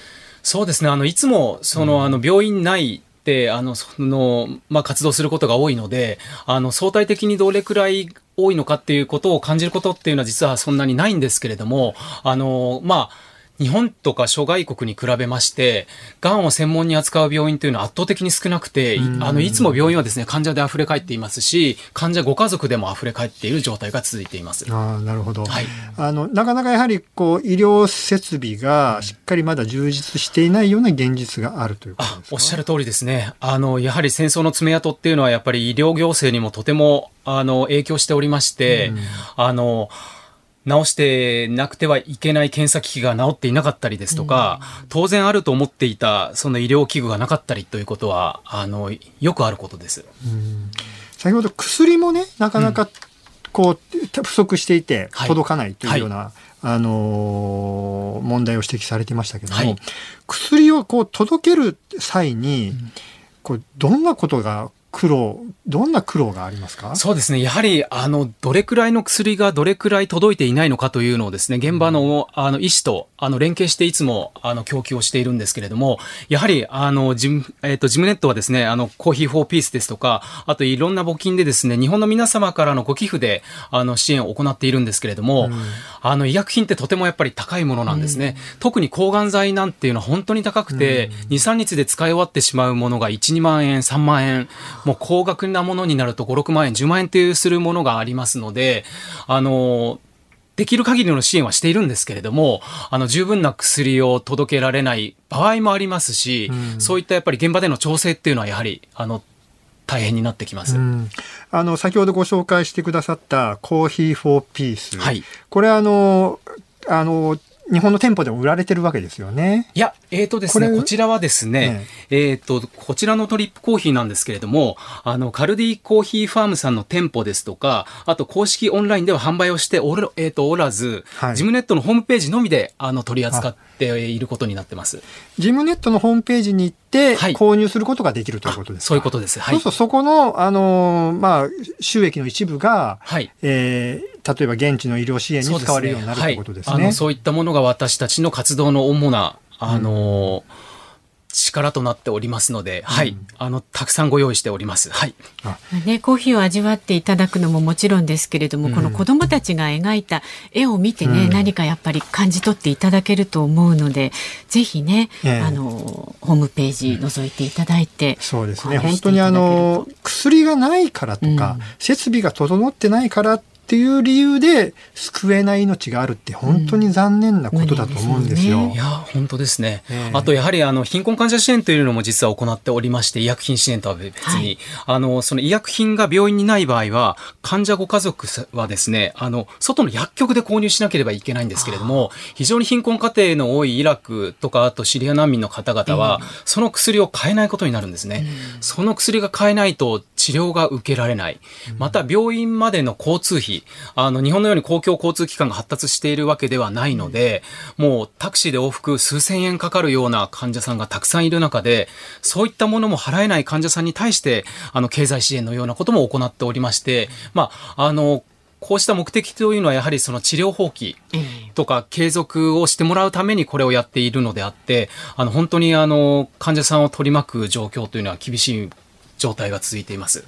[0.43, 0.91] そうですね。
[0.91, 13.32] あのいつもその、うん、あの病院内であのその、まあ、活動することが多いのであの相対的にどれくらい多いのかっていうことを感じることっていうのは実はそんなにないんですけれどもあのまあ
[13.63, 15.87] 日本とか諸外国に比べまして、
[16.21, 24.67] がんを専門に扱う病院というのは圧倒的に少なくて、あの、いつも病院はですね、患者で溢れ返っていますし、患者ご家族でも溢れ返っている状態が続いています。
[24.71, 25.45] あなるほど。
[25.45, 25.67] はい。
[25.97, 33.33] あの、なかなかやはり、こう、医療設備がしっかりまだ充実していないような現実があるということですか、おっしゃる通りですね。
[33.41, 38.93] あの、やはり戦争の爪痕っていうのは、やっぱり医療行政にもとても、あの、影響しておりまして、
[39.37, 39.89] あの、
[40.65, 50.71] 直してなくてはいけない検査機器が治っていなかったりですとか、うん、当然あると思っていたその医療器具がなかったりということはあのよくあることです、うん、
[51.13, 52.89] 先ほど薬もねなかなか
[53.53, 53.79] こう、
[54.23, 56.33] 不足していて届かないというような、はい、
[56.63, 59.77] あのー、問題を指摘されていましたけども、はい、
[60.27, 62.73] 薬をこう届ける際に、
[63.43, 66.95] こうどんなことが苦労、どんな苦労がありますか？
[66.95, 67.41] そうですね。
[67.41, 85.63] やはり、あの、どれくらいの薬がどれくらい届いていないのかというのをですね、現場の、あの、医師と、あの、連携していつも、あの、供給をしているんですけれども、やはり、あの、ジム、えっ、ー、と、ジムネットはですね、あの、コーヒーフォーピースですとか、あといろんな募金でですね、日本の皆様からのご寄付で、あの、支援を行っているんですけれども、うん、
[86.01, 88.35] あの、医薬品ってとてもやっぱり高いものなんですね。
[88.55, 94.49] うん、特に抗がん剤なんていうのは本当に高くて、うん、2、3日で使い終わってしまうものが1、2万円、3万円、
[94.85, 98.85] もう高額なものになると5、6万円、10万円っていうするものがありますので、
[99.29, 100.01] あの、
[100.57, 109.23] できる限りの支援はしているんですけれども、あの、十分な薬を届けられない場合もありますし、うん、そういったやっぱり現場での調整っていうのはやはり、あの、
[109.87, 111.11] 大変になってきます、うん、
[111.51, 116.41] あの先ほどご紹介してくださったコーヒーフォーピース、はい、これあの
[116.89, 117.39] あの
[117.73, 119.71] 日本の店舗でも売られてるわけですよね。
[119.75, 135.03] いや、えっ、ー、とですね、こちらはですね、ねえっ、ー、と、こちらのトリップコーヒーなんですけれども、あの、カルディコーヒーファームさんの店舗ですとか、あと公式オンラインでは販売をしておる、えっ、ー、と、おらず、はい、ジムネットのホームページのみで、あの、取り扱っていることになってます。
[135.39, 139.41] ジムネットのホームページに行って、購入することができるということですか、そういうことです。
[139.41, 139.55] はい。
[139.55, 141.49] そうすると、そこの、あの、まあ、
[141.81, 143.33] 収益の一部が、はい。
[143.43, 146.73] えー、例えば現地の医療支援に使われるようになるということですね。
[146.73, 150.72] そう、ねはい、そういったものが私たちの活動の主な、あのーうん
[151.33, 154.91] 力となっておりますので、うん、はい、あのたくさんご用意しております。
[154.91, 155.15] はい。
[155.87, 160.23] ね、コーヒーを味わっていただくのももちろんですけれども、うん、この子どもたちが描いた
[160.53, 164.13] 絵を見てね、うん、何かやっぱり感じ取っていただけると思うので、
[164.49, 165.63] ぜひね、えー、あの
[166.21, 168.79] ホームページ覗いていただいて、そうですね。
[168.79, 178.59] 本当にあの薬がないからとか、設備が整ってないからっていう理由で救えない命があるって本当に残念なことだと思うんですよ。
[178.59, 179.83] うん、いや本当ですね。
[179.91, 198.27] えー、あとやはりあの貧困患者支援というのも実は行っておりまして医薬品支援とは別に、はい、あのその医薬品が病院にない場合は患者ご家族はですねあの外の薬局で購入しなければいけないんですけれども非常に貧困家庭の多いイラクとかあとシリア難民の方々は、その薬を買えないことになるんですね。
[198.61, 201.41] その薬が買えないと治療が受けられない。
[201.79, 203.62] また病院までの交通費
[203.95, 207.43] あの、日本のように公共交通機関が発達しているわけではないので、
[207.77, 211.89] もうタクシーで往復数千円かかるような患者さんがたくさんいる中で、
[212.23, 218.25] そういったものも払えない患者さんに対して、あの、経済支援のようなことも行っておりまして、まあ、あの、
[218.63, 220.95] こうした目的というのはやはりその治療放棄
[221.55, 228.71] とか継続をしてもらうためにこれをやっているのであって、あの本当にあの患者さんを取り巻く状況というのは厳しい
[229.19, 230.25] 状態が続いています。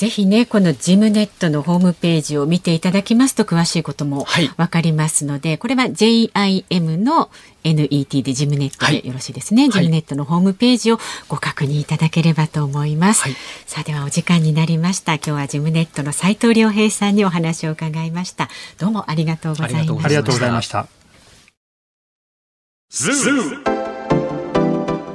[0.00, 4.24] ぜひね、このジムネットのホームページを見ていただきますと詳しいことも
[4.56, 7.28] わかりますので、はい、これは JIM の
[7.64, 10.98] NET でジムネットでよろしいですね、はい、ジムネットのホームページを
[11.28, 13.24] ご確認いただければと思います。
[13.24, 13.36] はい、
[13.66, 15.16] さあではお時間になりました。
[15.16, 18.48] 今日はジムネットの斉藤良平さんにお話を伺いました。
[18.78, 20.06] どうもありがとうございました。
[20.06, 20.88] ありがとうございました。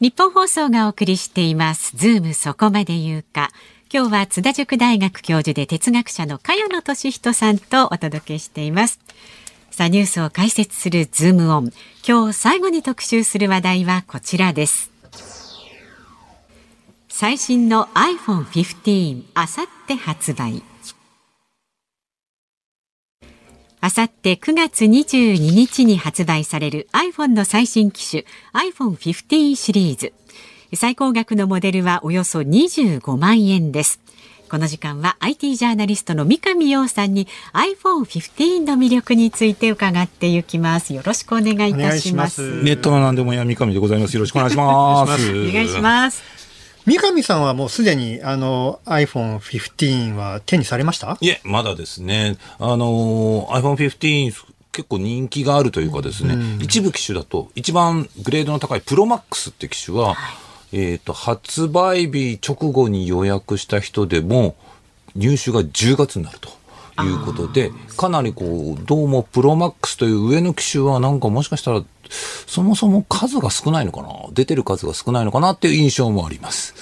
[0.00, 1.96] ニッポン放送がお送りしています。
[1.96, 3.50] ズームそこまで言うか。
[3.92, 9.00] 今日は津田塾大学教授で哲学者の萱野稔人さんとお届けしています。
[9.72, 11.72] さあニュースを解説するズームオン。
[12.06, 14.92] 今日最後に特集する話題はこちらです。
[17.08, 20.62] 最新の iPhone15 あさって発売。
[23.80, 30.12] あさって9月22日に発売される iPhone の最新機種 iPhone15 シリーズ。
[30.74, 34.00] 最高額のモデルはおよそ25万円です。
[34.50, 40.94] この時間は IT ジャーナリストの三上洋さんに iPhone15 の魅力について伺っていきます。
[40.94, 42.40] よろしくお願いいたします。
[42.40, 44.14] ますネットの何でもや三上でございます。
[44.14, 45.30] よろしくお願いします。
[45.30, 46.37] お願いします。
[46.86, 51.18] 三上さんはもうすでにあの iPhone15 は手にされました？
[51.20, 52.36] いえ、まだですね。
[52.58, 54.32] あの iPhone15
[54.72, 60.32] 結構人気があるというかですね、うん、一部機種だと一番グレードの高いプロマックスって機種は、は
[60.72, 64.54] い、えっ、と、発売日直後に予約した人でも
[65.16, 66.58] 入手が10月になると。
[67.00, 74.08] いうことで、かなりこう、どうもプロマックスという上の機種はなんかもしかしたらそもそも数が少ないのかな？
[74.32, 76.74] 出てる数が少ないのかなっていう印象もあります。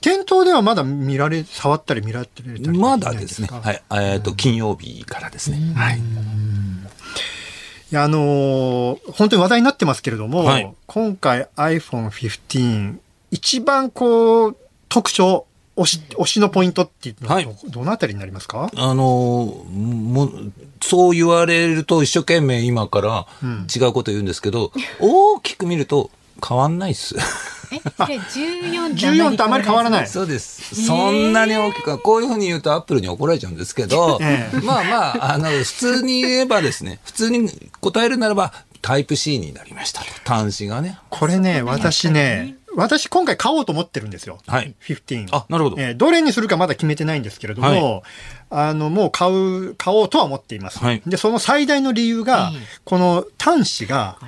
[0.00, 3.48] 店頭ではまだ見られ、触ったり見られたりまだですね。
[3.50, 3.82] はい。
[3.90, 5.74] えっ、ー、と、金曜日からですね。
[5.74, 5.98] はい。
[5.98, 6.00] い
[7.90, 12.98] や、あのー、本当に話題になってますけれども、はい、今回 iPhone15、
[13.32, 14.56] 一番こう、
[14.88, 15.47] 特徴、
[15.78, 18.70] 推し、推しのポイントっていうのは、はい、どのあたりになりますか？
[18.76, 20.30] あの、も、
[20.82, 23.26] そう言われると一生懸命今から
[23.74, 26.10] 違うこと言うんですけど、うん、大きく見ると
[26.46, 27.16] 変わんないっす。
[27.70, 30.06] え、それ14と14とあまり変わらない。
[30.06, 30.86] そうです。
[30.86, 40.06] そんなに大きく、こういうふうに言うとアップルに怒られちゃうんですけど、 えー、まあまあ、あの、普通に言えばですね、普通に答えるならば、タイプ C になりましたと。
[40.24, 40.98] 端子がね。
[41.10, 44.38] これね、私ね、私今回買おうと思ってるんですよ。
[44.46, 44.74] はい。
[44.80, 45.28] 15。
[45.32, 45.76] あ、なるほど。
[45.80, 48.02] えー、どれにするかまだ決めてないんですけれども、はい、
[48.50, 50.78] あの、もう買う、買おうとは思っています。
[50.78, 52.50] はい、で、その最大の理由が、
[52.84, 54.18] この端子が、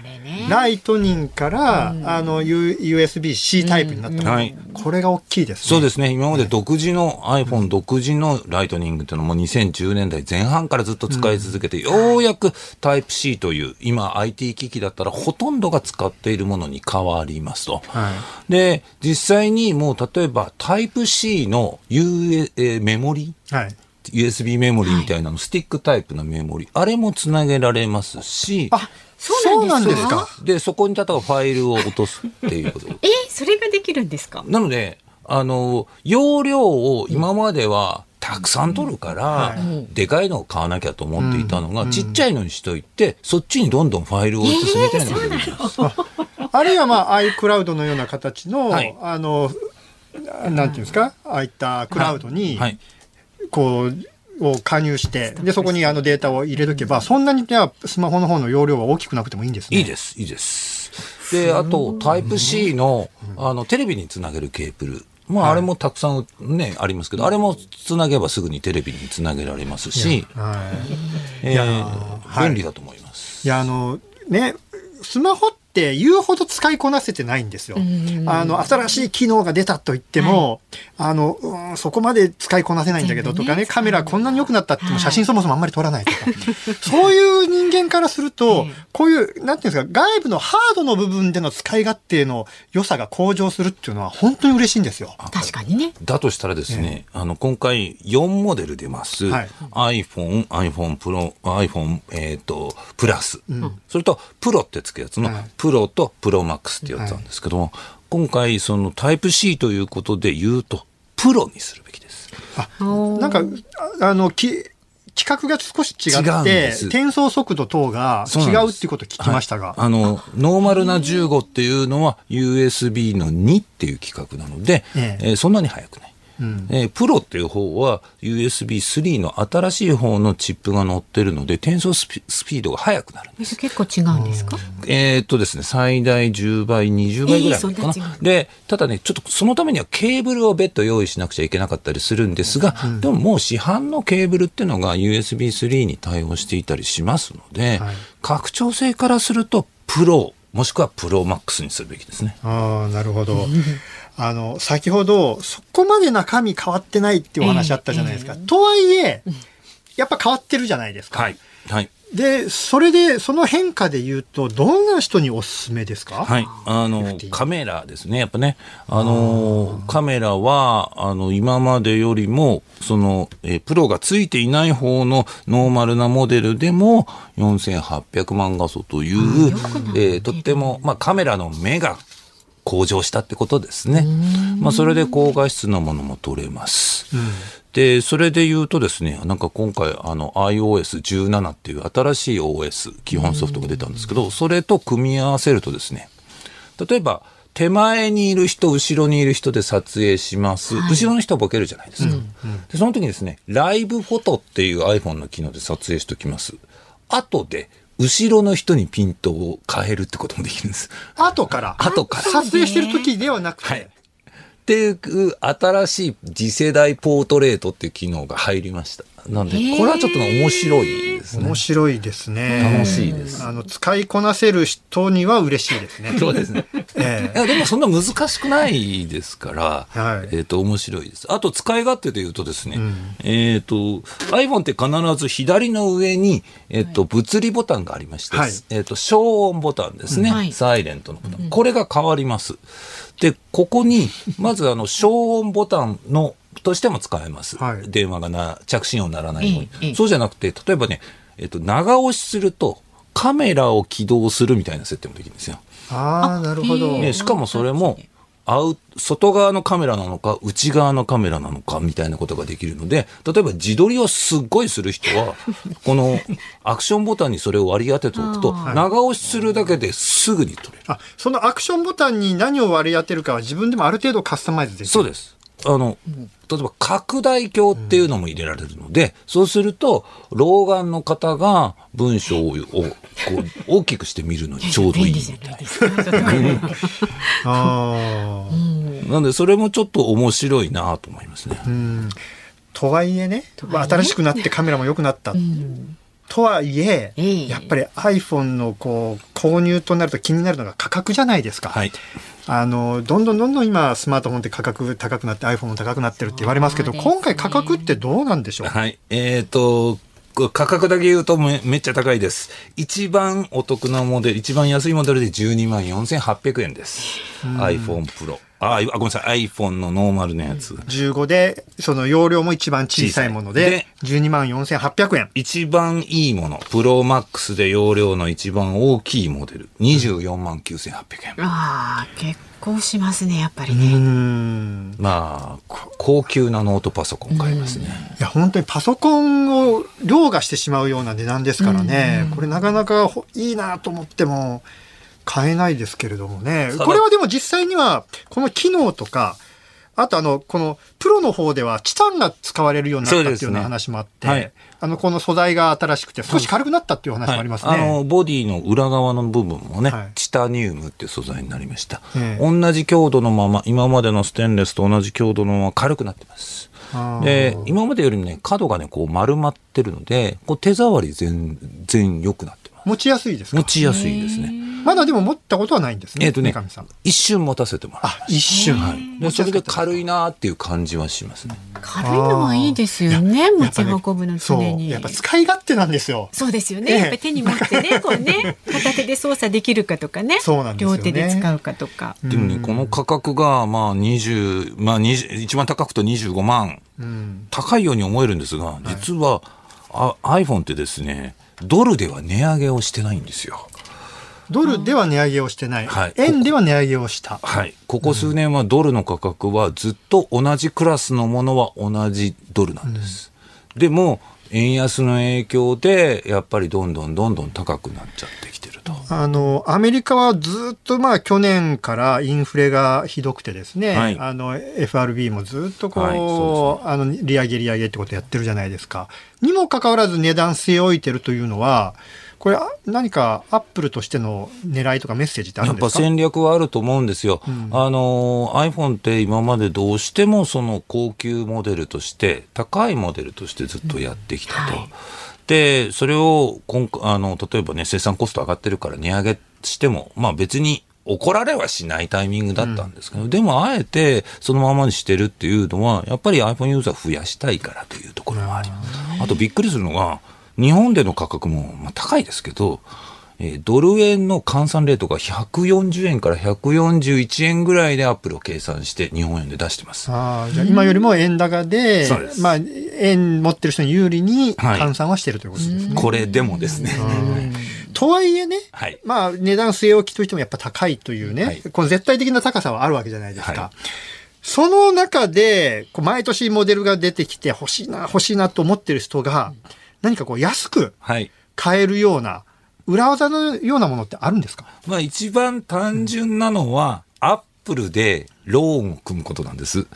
[0.48, 5.68] ライトニングから、あの、USB-C タイプになったの、うん、これが大きいですね。
[5.68, 6.10] そうですね。
[6.10, 17.82] 今まで独自の、iPhone 独自のライトニングっていうのも2010年代前半からずっと使い続けて、ようやくタイプ C という、今 IT 機器だったらほとんどが使っているものに変わりますと。
[17.88, 18.10] は
[18.48, 23.74] い、で、実際にもう例えばタイプ C の U、えメモリ、はい
[24.12, 28.88] USB メモリみたいなの、スティックタイプのメモリ、あれもつなげられますし、あ
[29.18, 30.28] そうなんですか？
[30.42, 32.86] で、そこに例えばファイルを落とすっていうこと。
[33.02, 34.42] えそれができるんですか？
[34.46, 39.56] なので、あの、容量を今までは、たくさん取るから、
[39.94, 45.50] でかいのを買わなきゃと思っていたのが、ちっちゃいのにしといて、そっちにどんどんファイルを移すみたいなことです。
[46.52, 48.70] あるいはまあ iCloud のような形の、
[49.02, 49.50] あの、
[50.50, 52.58] なんていうんですか、ああいったクラウドに、
[53.50, 53.94] こう、
[54.40, 59.78] を加入して、で、そこにあのデータを入れとけば、そんなにじゃスマホの方の容量は大きくなくてもいいんですね。
[59.78, 60.90] いいです、いいです。
[61.32, 65.04] で、あと、タイプ C の、あの、テレビにつなげるケーブル。
[65.28, 70.26] まあ、あれもたくさんね、ありますけど、あれもつなげばすぐにテレビにつなげられますし、
[71.44, 71.56] え
[72.42, 73.46] 便利だと思います。
[73.46, 74.54] いや、あの、ね、
[75.02, 77.76] スマホってって言うほど使いこなせてないんですよ。
[78.26, 80.60] あの、新しい機能が出たと言っても、
[80.98, 86.18] はい、あの、うん、そこまで使いこなせないんだけどとかね、カメラこんなに良くなったっても写真そもそもあんまり撮らないとか、
[86.82, 95.14] そういう人間からすると、こういう、なんていうんですか、外部のハードの部分での使い勝手の良さが向上するっていうのは本当に嬉しいんですよ。
[95.30, 95.92] 確かにね。
[96.04, 99.26] だとしたらですね、あの、今回4モデル出ます。
[99.26, 99.48] はい、
[100.02, 107.72] iPhone、iPhone Pro、iPhone、えっ、ー、と、プラス、うん、それと、プロってつくやつの、はいプロとプロマックスってやつなんですけども、はい、
[108.08, 110.86] 今回そのタイプ C ということで言うと
[111.16, 112.30] プロにするべきです。
[112.56, 112.66] あ
[113.20, 113.42] なんか
[114.00, 114.64] あのき
[115.14, 119.68] 規格が少し違って、転送速度等が違うっていうことを聞きましたが。
[119.68, 126.14] はい、あの、ノーマルな15っていうのは USB の2っていう規格なので、えええー、そんなに速くない。
[126.40, 126.66] うん。
[126.70, 133.56] えープロっていう方は USB3 の新しい方のチップが載ってるので転送スピードが速くなるんです。
[133.56, 134.56] 結構違うんですか？
[134.86, 147.94] えーっとですね、最大10倍、20倍ぐらいかな、えーで、ただね、ちょっとそのためにはケーブルを別途用意しなくちゃいけなかったりするんですが、でももう市販のケーブルっていうのが USB3 に対応していたりしますので、はい。
[148.22, 152.36] 拡張性からすると、プロ、もしくはプロマックスにするべきですね。
[152.42, 153.46] ああ、なるほど。
[154.16, 158.34] あの、先ほど、そこまで中身変わってないっていうお話あったじゃないですか。
[158.34, 159.22] とはいえ、
[159.96, 161.22] やっぱ変わってるじゃないですか。
[161.22, 161.36] はい。
[161.68, 161.88] はい。
[162.14, 166.24] で、それで、その変化で言うと、どんな人におすすめですか？
[166.24, 166.46] はい。
[166.66, 168.18] あの FT、カメラですね。
[168.18, 168.56] やっぱね、
[168.88, 177.06] あの、カメラは、あの、今までよりも、その、えープロがついていない方のノーマルなモデルでも、
[177.38, 179.52] 4800万画素という、
[179.96, 181.96] えーとっても、まあ、カメラの目が
[182.64, 184.04] 向上したってことですね。
[184.60, 187.06] まあ、それで高画質なものも撮れます。
[187.72, 196.08] で、それで言うとですね、なんか今回、あの、iOS17 っていう新しい OS、基本ソフトが出たんですけど、それと組み合わせるとですね、
[196.88, 197.22] 例えば、
[197.54, 200.76] 手前にいる人、後ろにいる人で撮影します。
[200.76, 202.14] 後ろの人はボケるじゃないですか。
[202.70, 206.54] でその時にですね、ライブフォトっていう iPhone の機能で撮影しておきます。
[207.08, 207.68] 後で、
[207.98, 210.90] 後ろの人にピントを変えるってこともできるんです。
[211.16, 211.76] 後から。
[211.78, 212.22] 後から。
[212.22, 213.68] 撮影してる時ではなくて。
[213.68, 213.90] はい
[214.60, 214.98] っていう
[215.40, 219.04] 新しい次世代ポートレートっていう機能が入りました。
[219.28, 221.54] なんで、これはちょっとね面白いですね面。
[221.54, 222.72] 白いですね。
[222.74, 223.44] 楽しいです。
[223.44, 226.16] あの、使いこなせる人には嬉しいですね。
[226.18, 226.66] そうですね。
[226.96, 231.26] えいやでもそんな難しくないですから、はいえっ、と、面白いです。
[231.30, 232.78] あと、使い勝手で言うとですね、
[233.22, 233.76] えっ、と、
[234.30, 241.48] iPhone って必ず左の上に、えっ、と、物理ボタンがありまして、はいえっ、と、消音ボタンですね、はいサイレントのボタン。
[241.50, 242.56] これが変わります。
[243.20, 244.08] で、ここに、
[244.38, 247.56] まず、あの、消音ボタンの、としても使えます。
[247.56, 249.94] はい電話がな、着信音ならないように。
[249.94, 251.00] そうじゃなくて、例えばね、
[251.38, 252.82] えっ、と、長押しすると、
[253.14, 255.58] カメラを起動するみたいな設定もできるんですよ。
[255.90, 256.98] ああ、なるほど。
[256.98, 257.98] ね、しかもそれも
[258.50, 265.36] アウ外側のカメラなのか内側のカメラなのかみたいなことができるので例えば自撮りをすっごいする人は
[265.86, 266.18] この
[266.64, 270.84] アクションボタンにそれを割り当てておくとはい長押しするだけですぐに撮れる。
[270.88, 274.86] あ、そのアクションボタンに何を割り当てるかは自分でもある程度カスタマイズできる。
[274.88, 275.36] そうです。
[275.66, 275.98] あの、
[276.50, 282.94] 例えば拡大鏡っていうのも入れられるので、そうすると、老眼の方が文章をこう
[283.66, 285.86] 大きくして見るのにちょうどいい便利じゃないですか。
[287.44, 289.10] ああ。
[289.10, 291.60] なんで、それもちょっと面白いなと思いますね。
[292.72, 295.34] とはいえね、まあ新しくなってカメラも良くなった。
[296.28, 301.70] とはいえ、ええやっぱり iPhone のこう購入となると気になるのが価格じゃないですか。
[301.70, 301.92] はい。
[302.52, 308.66] あのどんどんどんどん今スマートフォンって価格高くなって iPhone も高くなってるって言われますけど、ね今回価格ってどうなんでしょう？
[308.68, 308.98] はい。
[309.08, 309.98] えっ、と、
[310.34, 312.50] こ価格だけ言うとめめっちゃ高いです。
[312.76, 317.20] 一番お得なモデル、一番安いモデルで12万4800円です。
[317.44, 318.38] iPhone Pro。
[318.60, 319.48] あ、あごめんなさい。
[319.48, 320.74] iPhone のノーマルのやつ。
[320.74, 325.30] 15でその容量も一番小さいもので12万4800円。
[325.34, 330.90] 一番いいもの、プロマックスで容量の一番大きいモデル、24万9800
[331.38, 331.44] 円。
[331.44, 333.96] ああ、結構しますね、やっぱりね。
[333.96, 337.86] んまあ、こ高級なノートパソコン買いますね。
[338.18, 344.62] いや本当にパソコンを凌駕してしまうような値段ですからね、これなかなかほいいなと思っても
[345.24, 346.72] 買えないですけれどもね。
[346.78, 349.36] これはでも実際にはこの機能とか
[349.96, 354.52] あとあのこのプロの方ではチタンが使われるようになったっていうような話もあって、ねはい。
[354.82, 357.72] あのこの素材が新しくて少し軽くなったっていう話もありますね。
[357.72, 360.12] あの、ボディの裏側の部分もね、はい。
[360.14, 362.00] チタニウムっていう素材になりました。
[362.16, 362.42] ええ。
[362.42, 366.70] 同じ強度のまま、今までのステンレスと同じ強度のまま軽くなってます。
[367.22, 372.88] で、今までよりもね、角がね、こう丸まってるので、こう手触り全然良くなってます。
[372.88, 373.58] 持ちやすいですか？
[373.58, 374.50] 持ちやすいですね。
[374.84, 376.26] まだでも持ったことはないんですね。
[376.26, 376.54] えっ、とね
[377.04, 378.32] 一瞬持たせてもらいあま、す。
[378.34, 378.78] 一瞬。
[378.78, 379.20] はい。
[379.20, 381.56] で、それで軽いなーっていう感じはしますね。
[381.80, 384.60] 軽いのはいいですよね、持ち運ぶのそう。
[384.60, 384.90] 常に。
[384.90, 386.28] やっぱ使い勝手なんですよ。
[386.32, 386.92] そうですよね。
[386.92, 390.38] ええやっぱり手に持ってね、 こうね、片手で操作できるかとかね。
[390.40, 392.16] そうなんですよね両手で使うかとか。
[392.22, 396.80] でもね、この価格が、まあ、20、まあ、20一番高くと25万。
[396.98, 397.46] うん。
[397.50, 399.42] 高いように思えるんですが、実は、
[399.92, 403.68] あ iPhone ってですね、ドルでは値上げをしてないんですよ。
[404.50, 405.86] ドルでは値上げをしてない。
[405.86, 407.38] はい円では値上げをした。
[407.42, 407.74] はい。
[407.86, 413.32] ここ数年はドルの価格はずっと同じクラスのものは同じドルなんです。
[413.76, 414.20] でも、
[414.52, 418.92] 円安の影響で、やっぱりどんどんどんどん高くなっちゃってきてると。
[419.08, 429.08] あの、アメリカはずっとまあ去年からインフレがひどくてですね、はいあの、FRB もずっとこう、はいそうあの、利上げ利上げってことやってるじゃないですか。
[429.40, 431.94] にもかかわらず値段据え置いてるというのは、
[432.40, 436.02] これあ何かアップルとしての狙いとかメッセージってあるんですか？
[436.02, 437.42] 戦略はあると思うんですよ。
[437.46, 444.58] んあの、iPhone って今までどうしてもその高級モデルとして、高いモデルとしてずっとやってきたと。
[444.58, 444.88] はい
[445.46, 458.90] で、それを今回、あの、例えばね、生産コスト上がってるから値上げしても、まあ別に怒られはしないタイミングだったんですけど、でもあえてそのままにしてるっていうのは、やっぱり iPhone ユーザー増やしたいからというところもあります。
[459.20, 460.20] あとびっくりするのが、
[460.60, 462.80] 日本での価格もまあ高いですけど、
[463.38, 470.10] えードル円の換算レートが140円から141円ぐらいでアップルを計算して日本円で出してます。
[470.12, 472.56] ああ、じゃあ今よりも円高で、そうですまあ、
[472.98, 475.94] 円持ってる人に有利にはい換算はしてるということですね。
[475.94, 476.90] これでもですね。
[477.94, 483.60] とはいえね、はいまあ値段据え置きといってもやっぱ高いというね、はいこの絶対的な高さはあるわけじゃないですか。
[483.60, 483.70] はい
[484.42, 489.52] その中で、こう毎年モデルが出てきて欲しいな、欲しいなと思ってる人が、
[490.02, 491.30] 何かこう安くはい。
[491.56, 492.44] 買えるような、
[492.86, 494.64] 裏技のようなものってあるんですか？
[494.86, 499.86] まあ一番単純なのは、アップルでローンを組むことなんです。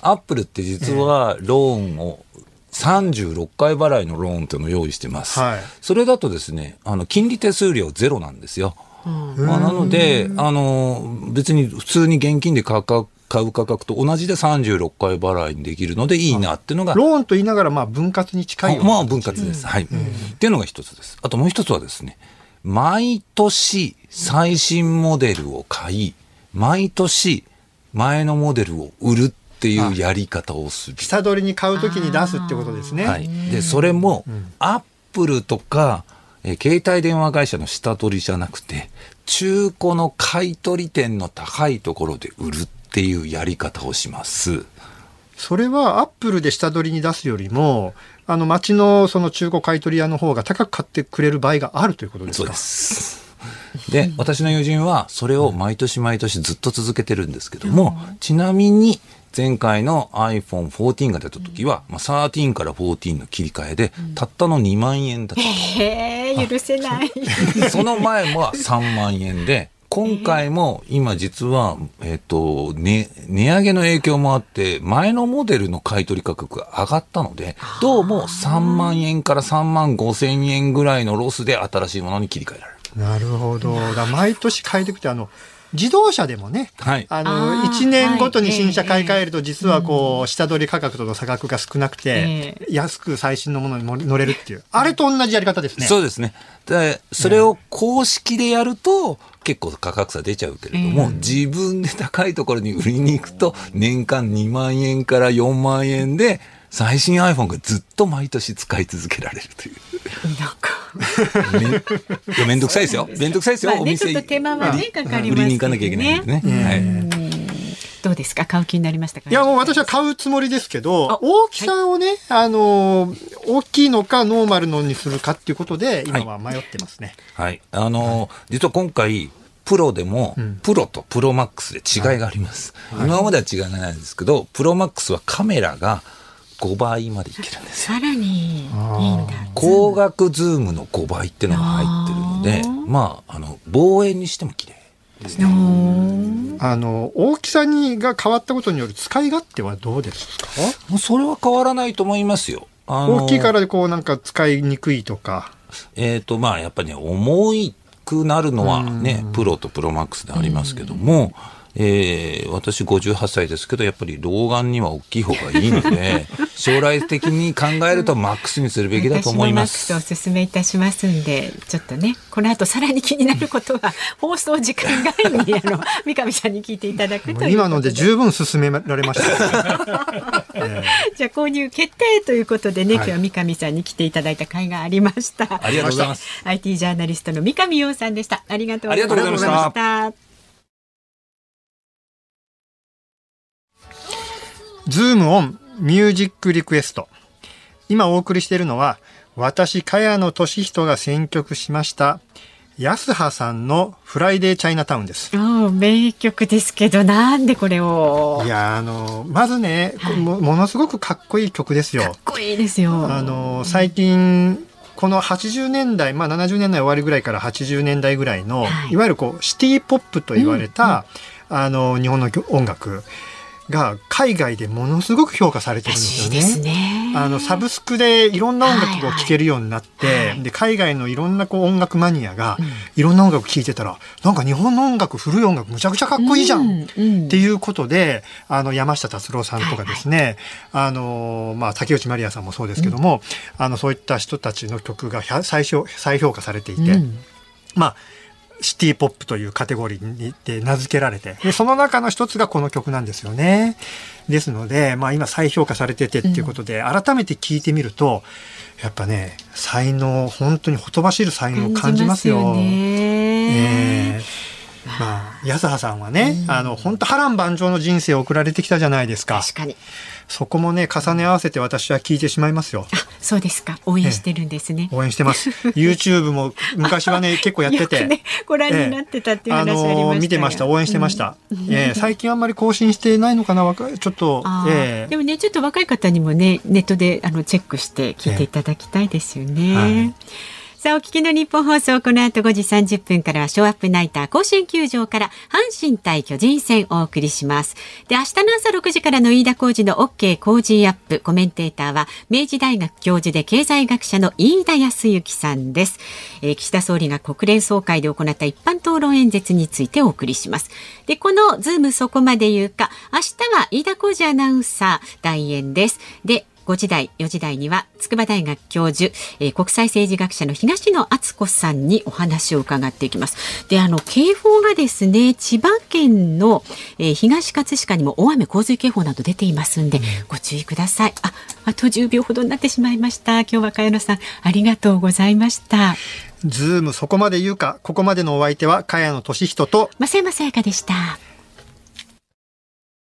[0.00, 2.24] アップルって実はローンを
[2.72, 5.38] 36回払いのローンっていうのを用意してます。
[5.38, 8.74] はいそれだとですね、あの、金利手数料ゼロなんですよ。
[9.04, 19.66] まあ、なので、あの、別に普通に現金で買う価買う価格と同じで36回払いにできるのでいいなっていうのが、ローンと言いながら、まあ分割に近いまあ分割です。
[19.66, 19.84] はい。
[19.84, 19.86] っ
[20.38, 21.16] ていうのが一つです。
[21.22, 22.18] あともう一つはですね、
[22.62, 26.14] 毎年最新モデルを買い、
[26.52, 27.44] 毎年
[27.94, 30.98] 前のモデルを売るっていうやり方をする。
[30.98, 33.06] 下取りに買うときに出すってことですね。
[33.06, 33.26] はい。
[33.50, 34.26] で、それも、
[34.58, 34.82] アッ
[35.14, 36.04] プルとか、
[36.44, 38.90] えー携帯電話会社の下取りじゃなくて、
[39.24, 44.64] 中古の買い取り店の高いところで売るっていうやり方をします。
[45.36, 47.94] それはアップルで下取りに出すよりも、
[48.26, 52.46] あの町のその中古買取屋の方が高く買ってくれる場合があるということですか？
[52.46, 53.22] そうです。
[53.90, 59.00] で、私の友人はそれを毎年毎年ずっと続けてるんですけども、ちなみに
[59.36, 67.10] 前回の iPhone14 が出た時は、まあ、13から14の切り替えで、たったの2万円だっへえ許せない。
[67.58, 67.70] た。
[67.70, 82.78] その前も3万円で、今回も今実は、えっ、と、ね、値上げの影響もあって、前のモデルの買い取り価格が上がったので、どうも3万円から3万5千円ぐらいのロスで新しいものに切り替えられる。
[82.96, 83.74] なるほど。
[84.10, 85.28] 毎年変えていくって、あの、
[85.72, 87.06] 自動車でもね、はい。
[87.08, 94.64] ああの、ー1年ごとに新車買い替えるはと、実はこう、下取り価格との差額が少なくてえ、安く最新のものに乗乗れるっていう。
[94.70, 95.86] あれと同じやり方ですね。
[95.86, 96.34] そうですね。
[96.66, 106.40] で、それを公式でやると、結構価格差出ちゃうけれども、自分で高いところに売りに行くと、年間2万円から4万円で、
[106.72, 109.74] 最新 iPhone がずっと毎年使い続けられるという。
[110.40, 110.72] なんか。
[111.52, 111.74] めんい
[112.40, 113.06] やめんどくさいですよ。
[113.18, 113.72] めんどくさいですよ。
[113.72, 116.64] まあねお店ちょっと手間はねかかりますね売りに行かなきゃいけないんでね。
[116.64, 117.32] はい。
[118.02, 118.46] どうですか？
[118.46, 119.28] 買う気になりましたか？
[119.28, 123.14] いや、もう私は買うつもりですけあど、大きさをね、あの、
[123.46, 127.14] 大きいのかノーマルのにするかっていうことで、今は迷ってますね。
[127.34, 127.60] はい。
[127.70, 129.30] あのー実は今回、
[129.64, 132.74] プロでも、プロとプロマックスで違いがあります。
[132.92, 136.02] 今までは違いがないんですけど、プロマックスはカメラが
[136.62, 137.98] 5倍までいけるんですよ。
[137.98, 139.32] さらにいいんだ。
[139.56, 144.74] 光学ズームの5倍っていうのが入ってるので、まあ、あの、望遠にしても綺麗
[145.20, 145.46] ですね。
[146.60, 150.46] あの、大きさにが変わったことによる使い勝手はどうですか？
[150.88, 152.68] もうそれは変わらないと思いますよ。
[152.86, 155.50] あの大きいからでこうなんか使いにくいとか。
[155.96, 161.32] えっ、と、まあ、やっぱりね、重いくなるのはね、プロとプロマックスでありますけども、
[161.74, 169.86] えー私58歳ですけど、やっぱり老眼には大きい方がいいので、 将来的に考えるとマックスにするべきだと思います。
[169.86, 179.26] 私もマックスお勧めいたしますんで、ちょっとね、この後さらに気になることは、放送時間外に、あの、 三上さんに聞いていただくと今ので十分進められました。
[181.16, 185.44] じゃあ購入決定ということでね、今日は三上さんに来ていただいた甲斐がありました。
[185.62, 186.26] ありがとうございます。
[186.44, 188.44] IT ジャーナリストの三上洋さんでした。
[188.48, 189.72] ありがとうございまありがとうございまし
[190.12, 190.31] た。
[194.88, 197.08] ズームオンミュージックリクエスト。
[197.88, 198.98] 今お送りしているのは、
[199.36, 202.20] 私、萱野稔人が選曲しました。
[202.78, 205.36] 泰葉さんのフライデーチャイナタウンです。
[205.36, 208.42] 名曲ですけど、なんでこれを。
[208.44, 212.02] いや、あの、まずね、はい、もものすごくかっこいい曲ですよ。
[212.02, 213.06] かっこいいですよ。
[213.08, 214.66] あの、最近、
[214.96, 221.06] この80年代、まあ、70年代終わりぐらいから80年代ぐらいの、はい、いわゆるこうシティ・ポップと言われた、
[221.50, 223.02] うんうん、あの日本の音楽
[223.72, 226.62] が海外でものすごく評価されてるんですよね。
[226.62, 227.12] ね。
[227.16, 232.56] あのサブスクでいろんな音楽を聴けるようになって、はいはい、で海外のいろんなこう音楽マニアが
[232.96, 240.36] いろんな音楽聴いてたら、うん、なんか日本の音楽古い音楽むちゃくちゃかっこいいじゃん、うんうん、っていうことであの山下達郎さんとかですね、はいはい、
[240.88, 243.20] あのまあ、竹内まりやさんもそうですけども、
[243.58, 247.00] うん、あのそういった人たちの曲が再再評価されていて、
[247.74, 247.96] まあ
[248.62, 253.76] シティポップというカテゴリーにで名付けられてでその中の一つがこの曲なんですよね。
[254.28, 258.22] ですので、まあ、今再評価されててっていうことで、改めて聞いてみると
[258.82, 262.54] やっぱね才能本当にほとばしる才能を感じますよ。
[262.56, 264.52] えー
[264.98, 269.40] まあ、安葉さんはね、うん、あの本当波乱万丈の人生を送られてきたじゃないですか。
[269.40, 269.76] 確かに。
[270.28, 272.86] そこもね重ね合わせて私は聞いてしまいますよ。
[273.20, 273.78] そうですか。
[273.86, 274.88] 応援してるんですね。
[274.92, 275.50] 応援してます。
[275.70, 280.66] YouTube も昔はね結構やってて、ね、ご覧になってたっていう話ありました、えー、見てました。
[280.66, 281.36] 応援してました。
[281.50, 289.62] うん、えー、最近あんまり更新してないのかなちょっと、えー、でもねちょっと若い方にもねネットであのチェックして聞いていただきたいですよね。
[289.62, 290.14] えーはい
[290.82, 297.76] さあ、お聞きの日本放送、この後5時30分からは、ショーアップナイター甲子園球場から、阪神対巨人戦をお送りします。
[298.08, 306.00] で、明日の朝6時からの飯田浩二の OK 工事アップ、コメンテーターは、明治大学教授で経済学者の飯田康之さんです。
[306.42, 310.68] えー、岸田総理が国連総会で行った一般討論演説についてお送りします。
[311.06, 316.00] で、このズームそこまで言うか、明日は飯田浩二アナウンサー、代演です。
[316.24, 323.68] で、5時台、4時台には筑波大学教授、えー、国際政治学者の東野敦子さんにお話を伺っていきます。
[323.68, 326.62] で、あの警報がですね、千葉県の、
[326.98, 331.14] えー、東葛飾にも大雨洪水警報など出ていますんで、ご注意ください。
[331.22, 331.32] あ、
[331.64, 333.40] あと10秒ほどになってしまいました。
[333.40, 335.96] 今日は茅野さん、ありがとうございました。
[336.44, 341.18] ズームそこまで言うか、ここまでのお相手は茅野俊人と増山さやかでした。